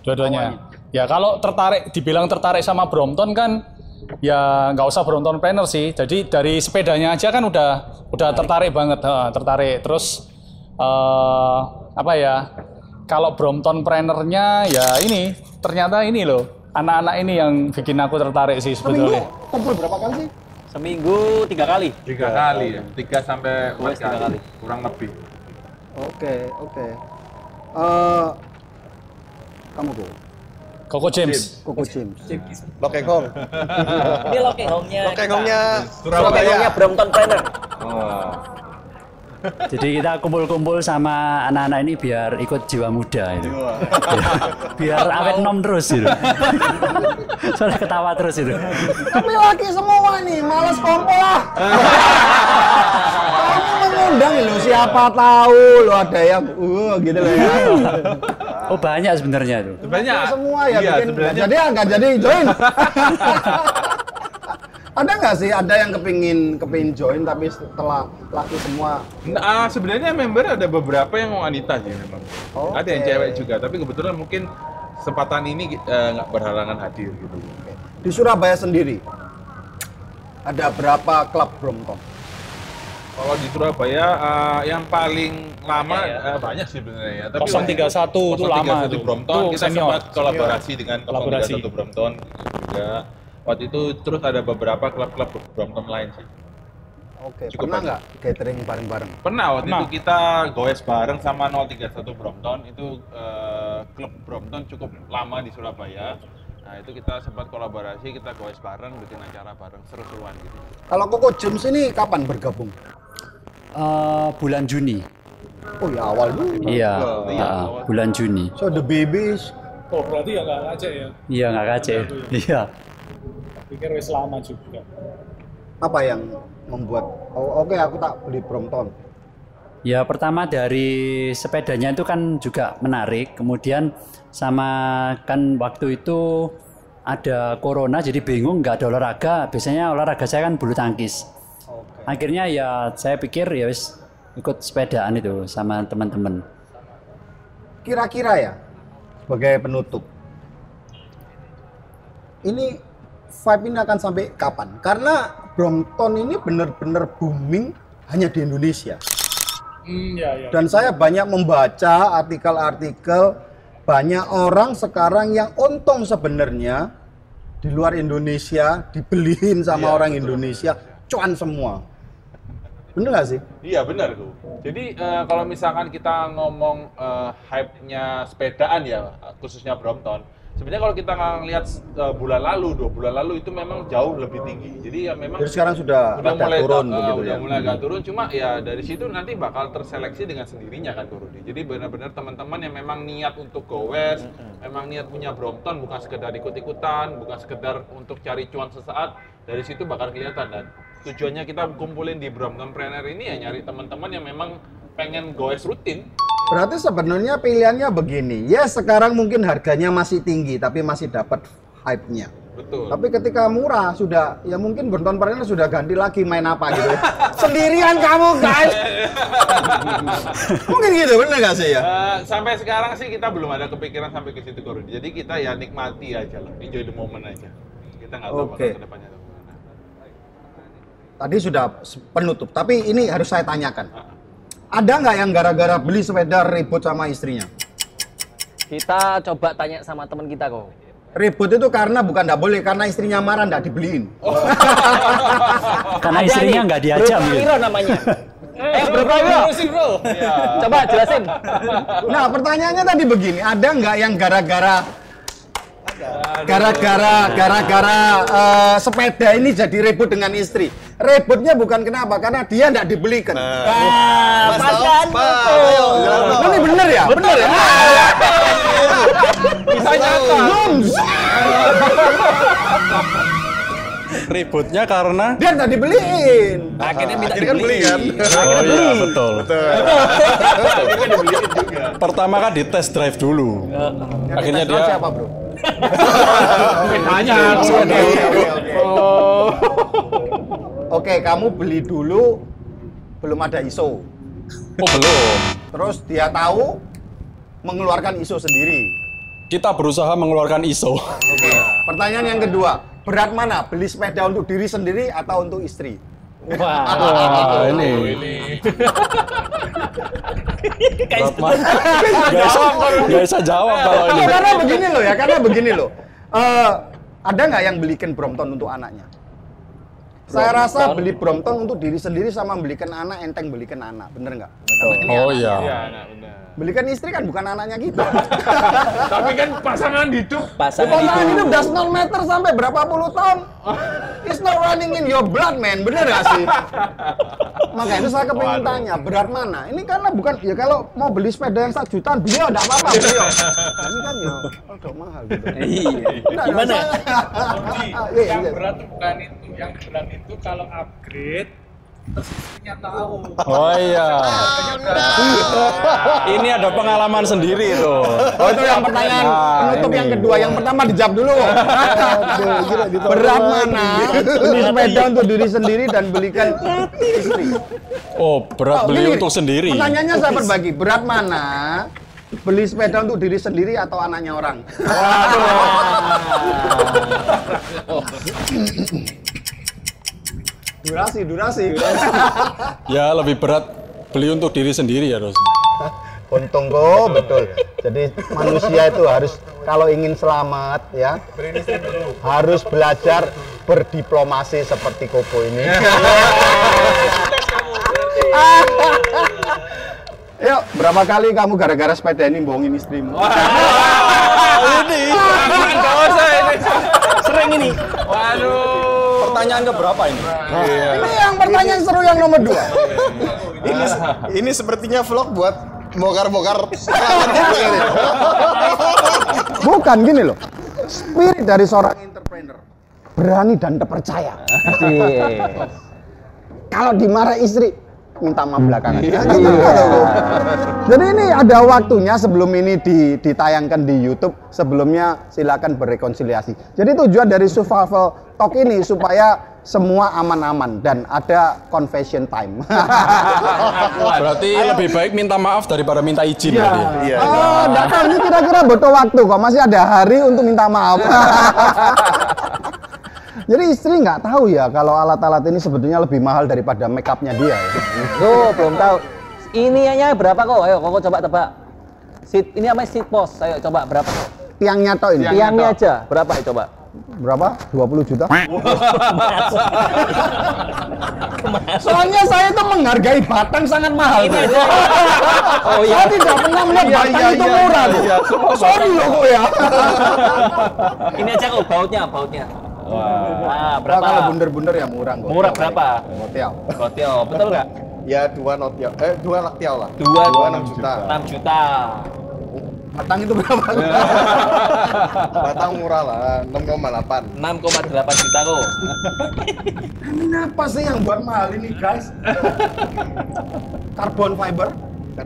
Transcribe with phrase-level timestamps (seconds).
[0.00, 0.72] Dua-duanya.
[0.96, 3.68] Ya kalau tertarik dibilang tertarik sama Brompton kan
[4.24, 5.92] ya nggak usah Brompton Planner sih.
[5.92, 7.70] Jadi dari sepedanya aja kan udah
[8.12, 9.84] udah tertarik banget, ha, tertarik.
[9.84, 10.28] Terus
[10.80, 11.58] eh
[11.92, 12.36] apa ya?
[13.04, 18.72] Kalau Brompton Plannernya ya ini ternyata ini loh anak-anak ini yang bikin aku tertarik sih
[18.72, 19.20] sebetulnya.
[19.52, 20.28] kumpul berapa kali sih?
[20.72, 21.92] Seminggu tiga kali.
[22.08, 22.82] Tiga kali ya.
[22.96, 24.38] Tiga sampai empat tiga kali.
[24.56, 25.12] Kurang lebih.
[26.00, 26.86] Oke, oke.
[27.76, 28.28] Eh,
[29.76, 30.08] kamu tuh,
[30.88, 31.60] Koko James.
[31.64, 32.16] Koko James.
[32.80, 33.24] Lokeng Hong.
[34.32, 35.02] Ini lokeng home-nya.
[35.08, 35.34] Lokeng kita.
[35.36, 37.40] Hongnya Surabaya Brompton Planner.
[37.84, 38.32] Oh.
[39.42, 43.50] Jadi kita kumpul-kumpul sama anak-anak ini biar ikut jiwa muda itu.
[44.80, 46.06] biar awet nom terus itu.
[47.58, 48.54] Soalnya ketawa terus itu.
[49.10, 51.40] Tapi laki semua nih, males kumpul lah.
[53.42, 57.52] Kamu mengundang lo siapa tahu lo ada yang uh gitu loh ya.
[58.70, 59.72] Oh banyak sebenarnya itu.
[59.82, 62.46] Sebenarnya semua ya iya, bikin sebenarnya jadi nggak jadi join.
[64.92, 70.44] ada nggak sih ada yang kepingin kepingin join tapi setelah laki semua Nah, sebenarnya member
[70.44, 72.20] ada beberapa yang wanita sih memang.
[72.52, 72.72] Oke.
[72.76, 74.44] Ada yang cewek juga, tapi kebetulan mungkin
[75.00, 77.36] kesempatan ini eh, nggak berhalangan hadir gitu.
[78.02, 78.98] di Surabaya sendiri
[80.42, 81.98] ada berapa klub Brompton?
[83.12, 86.18] Kalau di Surabaya eh, yang paling lama Banyak ya.
[86.26, 87.26] eh, banyak sih sebenarnya ya.
[87.30, 88.98] Tapi 031 itu lama 031 itu.
[89.00, 89.80] Brompton kita senior.
[89.86, 91.52] sempat kolaborasi dengan Kolaborasi.
[91.62, 92.10] 031 Brompton
[92.68, 92.90] juga.
[93.42, 96.26] Waktu itu terus ada beberapa klub-klub Brompton lain sih.
[97.22, 99.10] Oke, Cukup pernah nggak catering bareng-bareng?
[99.22, 99.78] Pernah waktu Pernah.
[99.78, 100.18] itu kita
[100.50, 106.18] goes bareng sama 031 Brompton itu eh, klub Brompton cukup lama di Surabaya.
[106.62, 110.58] Nah itu kita sempat kolaborasi, kita goes bareng, bikin acara bareng, seru-seruan gitu.
[110.86, 112.70] Kalau Koko James ini kapan bergabung?
[113.72, 114.98] Eh, bulan Juni.
[115.78, 116.46] Oh ya awal dulu.
[116.66, 117.82] Iya, Oh, iya, ah, awal.
[117.86, 118.50] bulan Juni.
[118.58, 119.54] So the babies.
[119.94, 121.08] Oh berarti ya nggak ngajak ya?
[121.28, 121.96] Iya nggak kace.
[122.34, 122.60] Iya.
[123.72, 124.84] Pikir wis lama juga.
[125.82, 126.22] apa yang
[126.70, 127.02] membuat
[127.34, 128.86] oh, oke aku tak beli Brompton
[129.82, 133.34] Ya pertama dari sepedanya itu kan juga menarik.
[133.34, 133.90] Kemudian
[134.30, 134.70] sama
[135.26, 136.46] kan waktu itu
[137.02, 139.50] ada corona jadi bingung nggak ada olahraga.
[139.50, 141.26] Biasanya olahraga saya kan bulu tangkis.
[142.06, 143.98] Akhirnya ya saya pikir ya wis
[144.38, 146.46] ikut sepedaan itu sama teman-teman.
[147.82, 148.52] kira-kira ya
[149.26, 150.06] sebagai penutup
[152.46, 152.78] ini
[153.32, 157.72] vibe ini akan sampai kapan karena Brompton ini benar-benar booming
[158.12, 158.96] hanya di Indonesia
[159.82, 160.48] Hmm, ya, ya.
[160.54, 163.34] dan saya banyak membaca artikel-artikel
[163.82, 166.94] banyak orang sekarang yang untung sebenarnya
[167.58, 170.22] di luar Indonesia dibeliin sama Iya, orang betul.
[170.22, 170.72] Indonesia
[171.10, 171.82] cuan semua
[172.94, 174.30] bener gak sih Iya benar tuh.
[174.62, 180.22] Jadi eh, kalau misalkan kita ngomong eh, hype-nya sepedaan ya, khususnya Brompton,
[180.56, 181.64] sebenarnya kalau kita ngelihat
[181.98, 184.70] uh, bulan lalu, dua bulan lalu itu memang jauh lebih tinggi.
[184.82, 187.36] Jadi ya memang Jadi sekarang sudah udah rada mulai turun uh, begitu udah ya.
[187.42, 188.00] mulai agak turun.
[188.00, 192.74] Cuma ya dari situ nanti bakal terseleksi dengan sendirinya kan turun jadi benar-benar teman-teman yang
[192.78, 194.30] memang niat untuk go west
[194.62, 199.82] memang niat punya Brompton bukan sekedar ikut-ikutan bukan sekedar untuk cari cuan sesaat dari situ
[199.82, 200.48] bakal kelihatan.
[200.48, 200.64] Dan
[201.02, 204.62] tujuannya kita kumpulin di Brompton Planner ini ya nyari teman-teman yang memang
[204.96, 206.08] pengen go west rutin
[206.52, 208.44] Berarti sebenarnya pilihannya begini.
[208.44, 211.40] Ya sekarang mungkin harganya masih tinggi tapi masih dapat
[211.80, 212.28] hype-nya.
[212.52, 216.92] betul Tapi ketika murah sudah ya mungkin Bonton Partner sudah ganti lagi main apa gitu.
[217.40, 218.74] Sendirian kamu guys.
[220.76, 221.80] mungkin gitu bener gak sih ya?
[221.80, 224.84] Eh, sampai sekarang sih kita belum ada kepikiran sampai ke situ Koro.
[224.84, 227.48] Jadi kita ya nikmati aja lah, enjoy the moment aja.
[227.96, 229.52] Kita nggak tahu bakal ke depannya tuh gimana.
[231.16, 231.64] Tadi sudah
[232.12, 234.11] penutup, tapi ini harus saya tanyakan.
[234.72, 237.44] Ada nggak yang gara-gara beli sepeda ribut sama istrinya?
[238.72, 240.72] Kita coba tanya sama teman kita kok.
[241.12, 244.08] Ribut itu karena bukan nggak boleh, karena istrinya marah nggak dibeliin.
[246.02, 247.20] Karena Ada istrinya nggak Bro diajak.
[247.20, 247.96] Hero namanya.
[248.56, 249.88] Eh, Bro Hero.
[250.64, 251.22] Coba jelasin.
[252.08, 254.80] Nah pertanyaannya tadi begini, ada nggak yang gara-gara
[256.46, 260.70] gara-gara gara-gara eh, sepeda ini jadi ribut dengan istri?
[261.02, 263.34] Ributnya bukan kenapa, karena dia nggak dibelikan.
[263.34, 265.06] Ah, Mas pas Tom, kan?
[265.10, 265.94] Betul.
[266.46, 267.04] Ini bener ya?
[267.10, 267.48] Bener ya?
[269.66, 270.36] Bisa nyata.
[274.28, 276.58] Ributnya karena Dia nggak dibeliin.
[276.78, 278.00] Akhirnya minta Akhirnya kan beli kan?
[278.32, 279.34] Oh iya betul.
[281.98, 283.68] Pertama kan di test drive dulu.
[284.32, 285.26] Akhirnya Terus dia siapa bro?
[287.06, 287.54] Banyak.
[287.62, 288.72] Oke, oke, oke, oke.
[290.92, 292.44] Oke, kamu beli dulu
[293.24, 294.02] belum ada ISO.
[294.76, 295.38] oh belum.
[295.72, 296.76] Terus dia tahu
[297.64, 298.90] mengeluarkan ISO sendiri.
[299.48, 300.98] Kita berusaha mengeluarkan ISO.
[300.98, 301.52] Oke.
[301.88, 303.66] Pertanyaan yang kedua, berat mana?
[303.66, 305.98] Beli sepeda untuk diri sendiri atau untuk istri?
[306.58, 306.98] Wah
[307.70, 307.90] ini.
[311.06, 311.62] Berat mana?
[311.62, 312.62] Gak bisa,
[313.06, 314.22] gak bisa jawab kalau ini.
[314.22, 315.90] Oh, karena begini loh ya, karena begini loh.
[316.32, 316.70] Eh,
[317.22, 319.06] ada nggak yang belikan Brompton untuk anaknya?
[320.26, 324.50] Saya rasa beli Brompton untuk diri sendiri sama belikan anak enteng belikan anak, bener nggak?
[325.10, 325.36] Oh anak.
[325.36, 325.54] iya.
[325.60, 326.34] Iya, benar.
[326.52, 328.04] Belikan istri kan bukan anaknya kita.
[329.12, 331.30] Tapi kan pasangan hidup Pasangan Pasangan itu.
[331.32, 333.38] hidup does not matter sampai berapa puluh tahun.
[334.28, 335.86] It's not running in your blood, man.
[335.86, 336.44] Bener gak sih?
[337.76, 338.68] Makanya itu saya kepingin Waduh.
[338.68, 339.60] tanya, berat mana?
[339.72, 343.28] Ini karena bukan, ya kalau mau beli sepeda yang satu jutaan, beliau enggak apa-apa, beliau.
[343.88, 344.34] Ini kan ya,
[344.68, 345.46] agak mahal gitu.
[345.56, 346.44] Iya.
[346.44, 346.74] Gimana?
[346.76, 348.52] Jadi, Iya, yang iya.
[348.52, 351.50] berat tuh bukan itu, yang berat itu kalau upgrade.
[353.46, 354.08] Oh iya.
[356.36, 357.94] Ini ada pengalaman sendiri itu.
[358.36, 361.32] Oh itu yang pertanyaan Nah, penutup yang kedua, yang pertama dijawab dulu.
[363.14, 363.86] Berat mana?
[364.18, 366.48] Beli sepeda untuk diri sendiri dan belikan
[367.00, 367.54] istri.
[368.18, 369.70] Oh berat Oh, beli gini, untuk sendiri.
[369.72, 371.44] Pertanyaannya saya berbagi, berat mana?
[372.42, 374.56] Beli sepeda untuk diri sendiri atau anaknya orang?
[380.82, 381.64] durasi, durasi.
[382.94, 383.70] Ya lebih berat
[384.10, 385.34] beli untuk diri sendiri ya Ros.
[386.32, 387.44] Untung kok, betul.
[387.84, 389.36] Jadi manusia itu harus
[389.68, 391.20] kalau ingin selamat ya,
[392.24, 393.28] harus belajar
[393.68, 395.68] berdiplomasi seperti Koko ini.
[400.42, 403.14] Yuk, berapa kali kamu gara-gara sepeda ini bohongin istrimu?
[405.68, 406.56] Enggak usah ini.
[407.22, 407.70] Sering ini.
[408.08, 408.71] Waduh.
[409.42, 410.22] Pertanyaan ke berapa ini?
[411.02, 412.62] Ini yang pertanyaan seru yang nomor dua.
[413.74, 413.84] Ini
[414.38, 415.50] ini sepertinya vlog buat
[415.98, 416.78] bongkar-bongkar ini.
[419.66, 420.38] Bukan gini loh.
[420.86, 422.54] Spirit dari seorang entrepreneur
[423.18, 424.38] berani dan terpercaya.
[426.70, 427.74] Kalau dimarah istri
[428.20, 429.00] minta maaf belakangan.
[429.00, 429.50] Ya, gitu.
[430.86, 434.34] Jadi ini ada waktunya sebelum ini di- ditayangkan di YouTube.
[434.50, 436.76] Sebelumnya silakan berrekonsiliasi.
[436.76, 442.66] Jadi tujuan dari survival talk ini supaya semua aman-aman dan ada confession time.
[444.20, 446.66] Berarti lebih baik minta maaf daripada minta izin Iya.
[446.66, 447.18] berarti ya?
[447.22, 449.38] Oh, enggak tahu ini kira-kira butuh waktu kok.
[449.38, 450.98] Masih ada hari untuk minta maaf.
[453.52, 457.52] Jadi istri nggak tahu ya kalau alat-alat ini sebetulnya lebih mahal daripada make upnya dia.
[457.52, 457.58] Ya.
[458.16, 458.96] Tuh, belum tahu.
[459.52, 460.64] Ininya berapa kok?
[460.64, 461.48] Ayo, kok coba tebak.
[462.24, 463.36] Seat, ini apa seat post?
[463.44, 464.28] Ayo coba berapa kok?
[464.56, 465.28] Tiangnya toh ini.
[465.28, 466.08] Tiangnya aja.
[466.08, 466.64] Berapa ya coba?
[466.92, 467.56] berapa?
[467.72, 468.24] 20 juta?
[471.80, 474.28] Soalnya saya itu menghargai batang sangat mahal.
[474.28, 474.40] Ini.
[475.62, 475.94] Oh iya.
[475.94, 477.86] Saya tidak pernah melihat Iya, batang iya, itu iya, murah.
[477.86, 478.16] iya, iya.
[478.58, 479.42] Sorry loh kok ya.
[481.22, 482.44] Ini aja kok bautnya, bautnya.
[482.92, 483.08] Wah,
[483.42, 484.02] Nah, berapa?
[484.02, 485.14] kalau bunder-bunder ya murah.
[485.16, 485.32] Gotiau.
[485.32, 485.86] Murah berapa?
[486.20, 486.52] Gotiau.
[486.70, 487.66] Gotio, betul nggak?
[488.02, 489.90] Ya dua notiau, eh dua laktiau lah.
[489.94, 490.92] Dua, dua enam juta.
[491.16, 491.60] 6 juta.
[492.92, 493.64] Batang itu berapa?
[495.46, 497.40] Batang murah lah, 6,8.
[497.40, 498.62] 6,8 juta kok.
[500.04, 502.12] Ini apa sih yang buat mahal ini guys?
[503.94, 504.68] Carbon fiber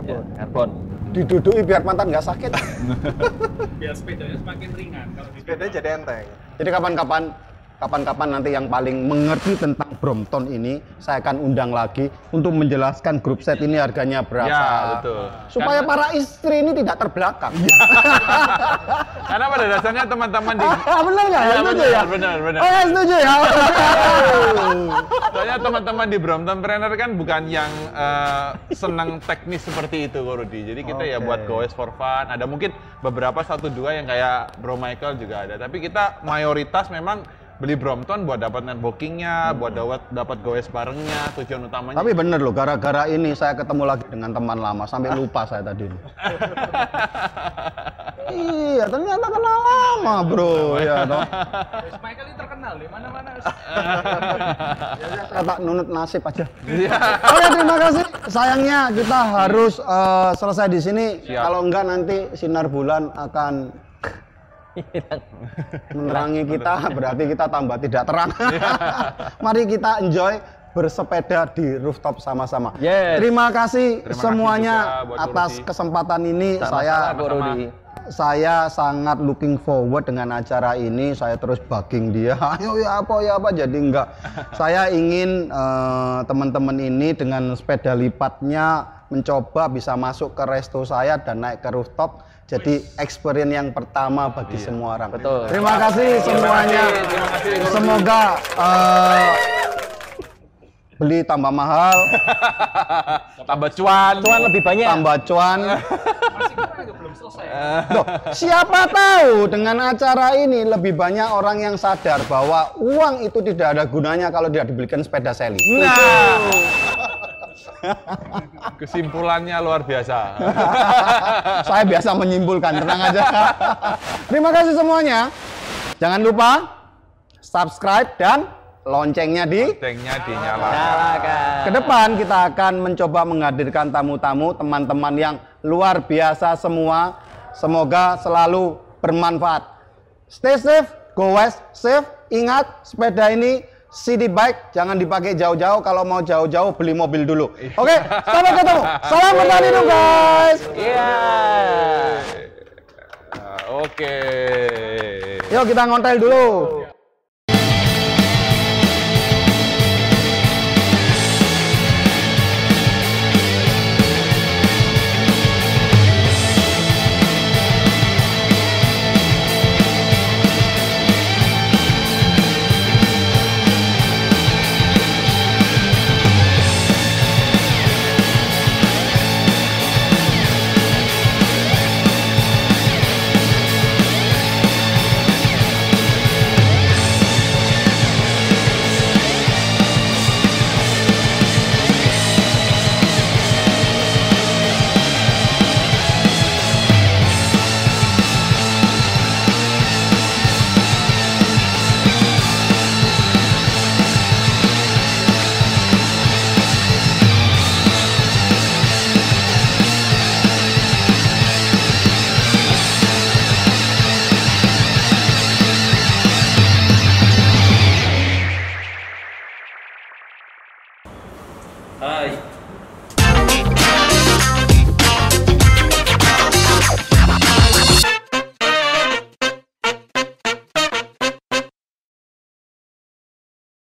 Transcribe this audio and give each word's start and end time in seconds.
Ya, 0.02 0.18
karbon. 0.36 0.68
diduduki 1.10 1.62
biar 1.62 1.80
mantan 1.80 2.10
nggak 2.10 2.22
sakit. 2.24 2.50
Sepeda 5.36 5.64
jadi 5.66 5.88
enteng. 5.96 6.26
Jadi 6.56 6.68
kapan-kapan 6.68 7.22
kapan-kapan 7.76 8.28
nanti 8.32 8.56
yang 8.56 8.72
paling 8.72 9.04
mengerti 9.04 9.52
tentang 9.60 9.92
Brompton 10.00 10.48
ini 10.48 10.80
saya 10.96 11.20
akan 11.20 11.36
undang 11.44 11.76
lagi 11.76 12.08
untuk 12.32 12.56
menjelaskan 12.56 13.20
grup 13.20 13.44
set 13.44 13.60
ini 13.60 13.76
harganya 13.76 14.24
berapa. 14.24 14.48
Ya, 14.48 14.64
betul. 14.96 15.22
Supaya 15.52 15.80
para 15.84 16.12
istri 16.16 16.64
ini 16.64 16.72
tidak 16.72 16.96
terbelakang. 16.96 17.52
Karena 19.30 19.46
pada 19.50 19.64
dasarnya 19.68 20.04
teman-teman 20.06 20.54
di 20.56 20.64
Ah, 20.66 21.02
benar 21.08 21.24
nggak? 21.28 21.42
Iya, 21.42 21.56
Setuju 21.56 21.66
benar, 21.68 21.88
ya? 21.90 22.02
benar, 22.06 22.36
benar. 22.40 22.60
Oh, 22.62 22.68
ya, 22.68 22.80
setuju 22.86 23.14
ya. 23.16 23.34
Soalnya 25.36 25.56
teman-teman 25.60 26.06
di 26.08 26.18
Brompton 26.20 26.58
Trainer 26.64 26.92
kan 26.96 27.10
bukan 27.18 27.42
yang 27.50 27.70
eh, 27.92 28.48
senang 28.72 29.20
teknis 29.20 29.66
seperti 29.66 30.08
itu, 30.08 30.18
Ko 30.24 30.40
Rudi. 30.40 30.64
Jadi 30.64 30.80
kita 30.80 31.02
ya 31.04 31.18
Oke. 31.20 31.26
buat 31.28 31.40
goes 31.44 31.72
for 31.76 31.92
fun. 31.98 32.30
Ada 32.32 32.48
mungkin 32.48 32.72
beberapa 33.04 33.42
satu 33.44 33.68
dua 33.68 33.98
yang 33.98 34.06
kayak 34.08 34.56
Bro 34.62 34.80
Michael 34.80 35.20
juga 35.20 35.44
ada. 35.44 35.60
Tapi 35.60 35.76
kita 35.82 36.22
mayoritas 36.24 36.88
memang 36.88 37.26
beli 37.56 37.74
Brompton 37.74 38.28
buat 38.28 38.36
dapat 38.40 38.68
netbookingnya, 38.68 39.56
buat 39.56 39.72
dapat 39.72 40.00
dapat 40.12 40.38
goes 40.44 40.68
barengnya. 40.68 41.32
Tujuan 41.40 41.68
utamanya. 41.68 41.96
Tapi 41.96 42.12
bener 42.12 42.38
loh, 42.40 42.52
gara-gara 42.52 43.08
ini 43.08 43.32
saya 43.32 43.56
ketemu 43.56 43.82
lagi 43.88 44.04
dengan 44.12 44.30
teman 44.36 44.58
lama 44.60 44.84
sampai 44.84 45.16
lupa 45.16 45.48
saya 45.48 45.64
tadi. 45.64 45.88
iya, 48.36 48.84
ternyata 48.84 49.26
kenal 49.32 49.58
lama, 49.64 50.14
Bro. 50.28 50.80
Ya, 50.82 51.08
toh. 51.08 51.22
Michael 52.04 52.26
ini 52.28 52.36
terkenal 52.36 52.72
di 52.76 52.86
mana-mana. 52.92 53.30
Saya 55.30 55.42
tak 55.42 55.58
nunut 55.64 55.88
nasib 55.88 56.22
aja. 56.28 56.44
Oke, 57.24 57.46
terima 57.52 57.76
kasih. 57.80 58.04
Sayangnya 58.28 58.78
kita 58.92 59.18
harus 59.32 59.74
eh, 59.80 60.30
selesai 60.36 60.66
di 60.68 60.80
sini. 60.82 61.06
Siap. 61.24 61.42
Kalau 61.48 61.60
enggak 61.64 61.84
nanti 61.88 62.16
sinar 62.36 62.68
bulan 62.68 63.08
akan 63.16 63.85
menerangi 65.96 66.42
kita, 66.44 66.74
berarti 66.92 67.22
kita 67.32 67.44
tambah 67.48 67.76
tidak 67.80 68.02
terang. 68.04 68.30
Mari 69.44 69.62
kita 69.68 70.04
enjoy 70.04 70.34
bersepeda 70.76 71.48
di 71.56 71.80
rooftop 71.80 72.20
sama-sama. 72.20 72.76
Yes. 72.76 73.16
Terima 73.16 73.48
kasih 73.48 74.04
Terima 74.04 74.12
kasih 74.12 74.20
semuanya 74.20 74.76
buat 75.08 75.18
atas 75.24 75.50
Rudy. 75.56 75.64
kesempatan 75.64 76.20
ini. 76.28 76.50
saya 76.60 77.16
Sama-sama. 77.16 77.52
saya 78.06 78.70
sangat 78.70 79.18
looking 79.18 79.56
forward 79.56 80.04
dengan 80.04 80.36
acara 80.36 80.76
ini. 80.76 81.16
Saya 81.16 81.40
terus 81.40 81.58
bugging 81.64 82.12
dia. 82.12 82.36
Ayo 82.60 82.76
ya 82.76 83.00
apa 83.00 83.24
ya 83.24 83.40
apa. 83.40 83.48
Jadi 83.56 83.78
enggak. 83.80 84.12
saya 84.60 84.92
ingin 84.92 85.48
eh, 85.48 86.18
teman-teman 86.28 86.76
ini 86.76 87.16
dengan 87.16 87.56
sepeda 87.56 87.96
lipatnya 87.96 88.84
mencoba 89.08 89.72
bisa 89.72 89.96
masuk 89.96 90.36
ke 90.36 90.44
resto 90.44 90.84
saya 90.84 91.16
dan 91.16 91.40
naik 91.40 91.64
ke 91.64 91.72
rooftop. 91.72 92.20
Jadi 92.46 92.78
experience 93.02 93.50
yang 93.50 93.74
pertama 93.74 94.30
bagi 94.30 94.54
semua 94.54 94.94
orang. 94.94 95.10
Betul. 95.18 95.50
Terima 95.50 95.74
kasih 95.82 96.22
semuanya. 96.22 96.82
Terima 97.02 97.26
kasih. 97.34 97.54
Semoga 97.74 98.22
eh, 98.54 99.30
beli 100.94 101.18
tambah 101.26 101.50
mahal, 101.50 101.98
Tambah 103.50 103.70
cuan. 103.74 104.14
Cuan 104.22 104.40
lebih 104.46 104.62
banyak. 104.62 104.86
tambah 104.86 105.16
cuan. 105.26 105.58
Loh, 107.90 108.06
siapa 108.30 108.86
tahu 108.90 109.50
dengan 109.50 109.90
acara 109.90 110.38
ini 110.38 110.62
lebih 110.62 110.94
banyak 110.94 111.26
orang 111.26 111.62
yang 111.62 111.74
sadar 111.74 112.22
bahwa 112.30 112.70
uang 112.78 113.26
itu 113.26 113.42
tidak 113.42 113.74
ada 113.74 113.84
gunanya 113.86 114.30
kalau 114.30 114.46
tidak 114.46 114.70
dibelikan 114.70 115.02
sepeda 115.02 115.34
seli. 115.34 115.58
Nah. 115.82 116.95
Kesimpulannya 118.80 119.56
luar 119.62 119.82
biasa. 119.84 120.18
Saya 121.68 121.82
biasa 121.86 122.10
menyimpulkan, 122.12 122.82
tenang 122.82 123.00
aja. 123.12 123.22
Terima 124.30 124.50
kasih 124.52 124.74
semuanya. 124.76 125.32
Jangan 125.96 126.20
lupa 126.20 126.50
subscribe 127.40 128.10
dan 128.20 128.50
loncengnya 128.86 129.44
di 129.48 129.74
Tanknya 129.80 130.14
dinyalakan. 130.22 130.72
Nyalakan. 130.76 131.62
Ke 131.66 131.70
depan 131.74 132.08
kita 132.20 132.38
akan 132.54 132.74
mencoba 132.84 133.20
menghadirkan 133.26 133.86
tamu-tamu, 133.90 134.54
teman-teman 134.54 135.14
yang 135.18 135.34
luar 135.66 136.04
biasa 136.06 136.54
semua. 136.54 137.18
Semoga 137.56 138.20
selalu 138.20 138.76
bermanfaat. 139.00 139.64
Stay 140.28 140.60
safe, 140.60 140.90
go 141.16 141.34
west 141.34 141.58
safe. 141.72 142.04
Ingat, 142.28 142.82
sepeda 142.82 143.30
ini 143.30 143.62
city 143.96 144.28
bike, 144.28 144.76
jangan 144.76 145.00
dipakai 145.00 145.32
jauh-jauh. 145.32 145.80
Kalau 145.80 146.04
mau 146.04 146.20
jauh-jauh, 146.20 146.76
beli 146.76 146.92
mobil 146.92 147.24
dulu. 147.24 147.56
Oke, 147.80 147.96
sampai 148.28 148.52
ketemu. 148.52 148.82
Salam 149.08 149.32
bertani 149.40 149.68
dulu, 149.72 149.82
guys. 149.88 150.60
Iya. 150.76 151.12
Nah, 153.32 153.60
Oke. 153.80 154.16
Yuk 155.48 155.64
kita 155.64 155.82
ngontel 155.88 156.20
dulu. 156.20 156.44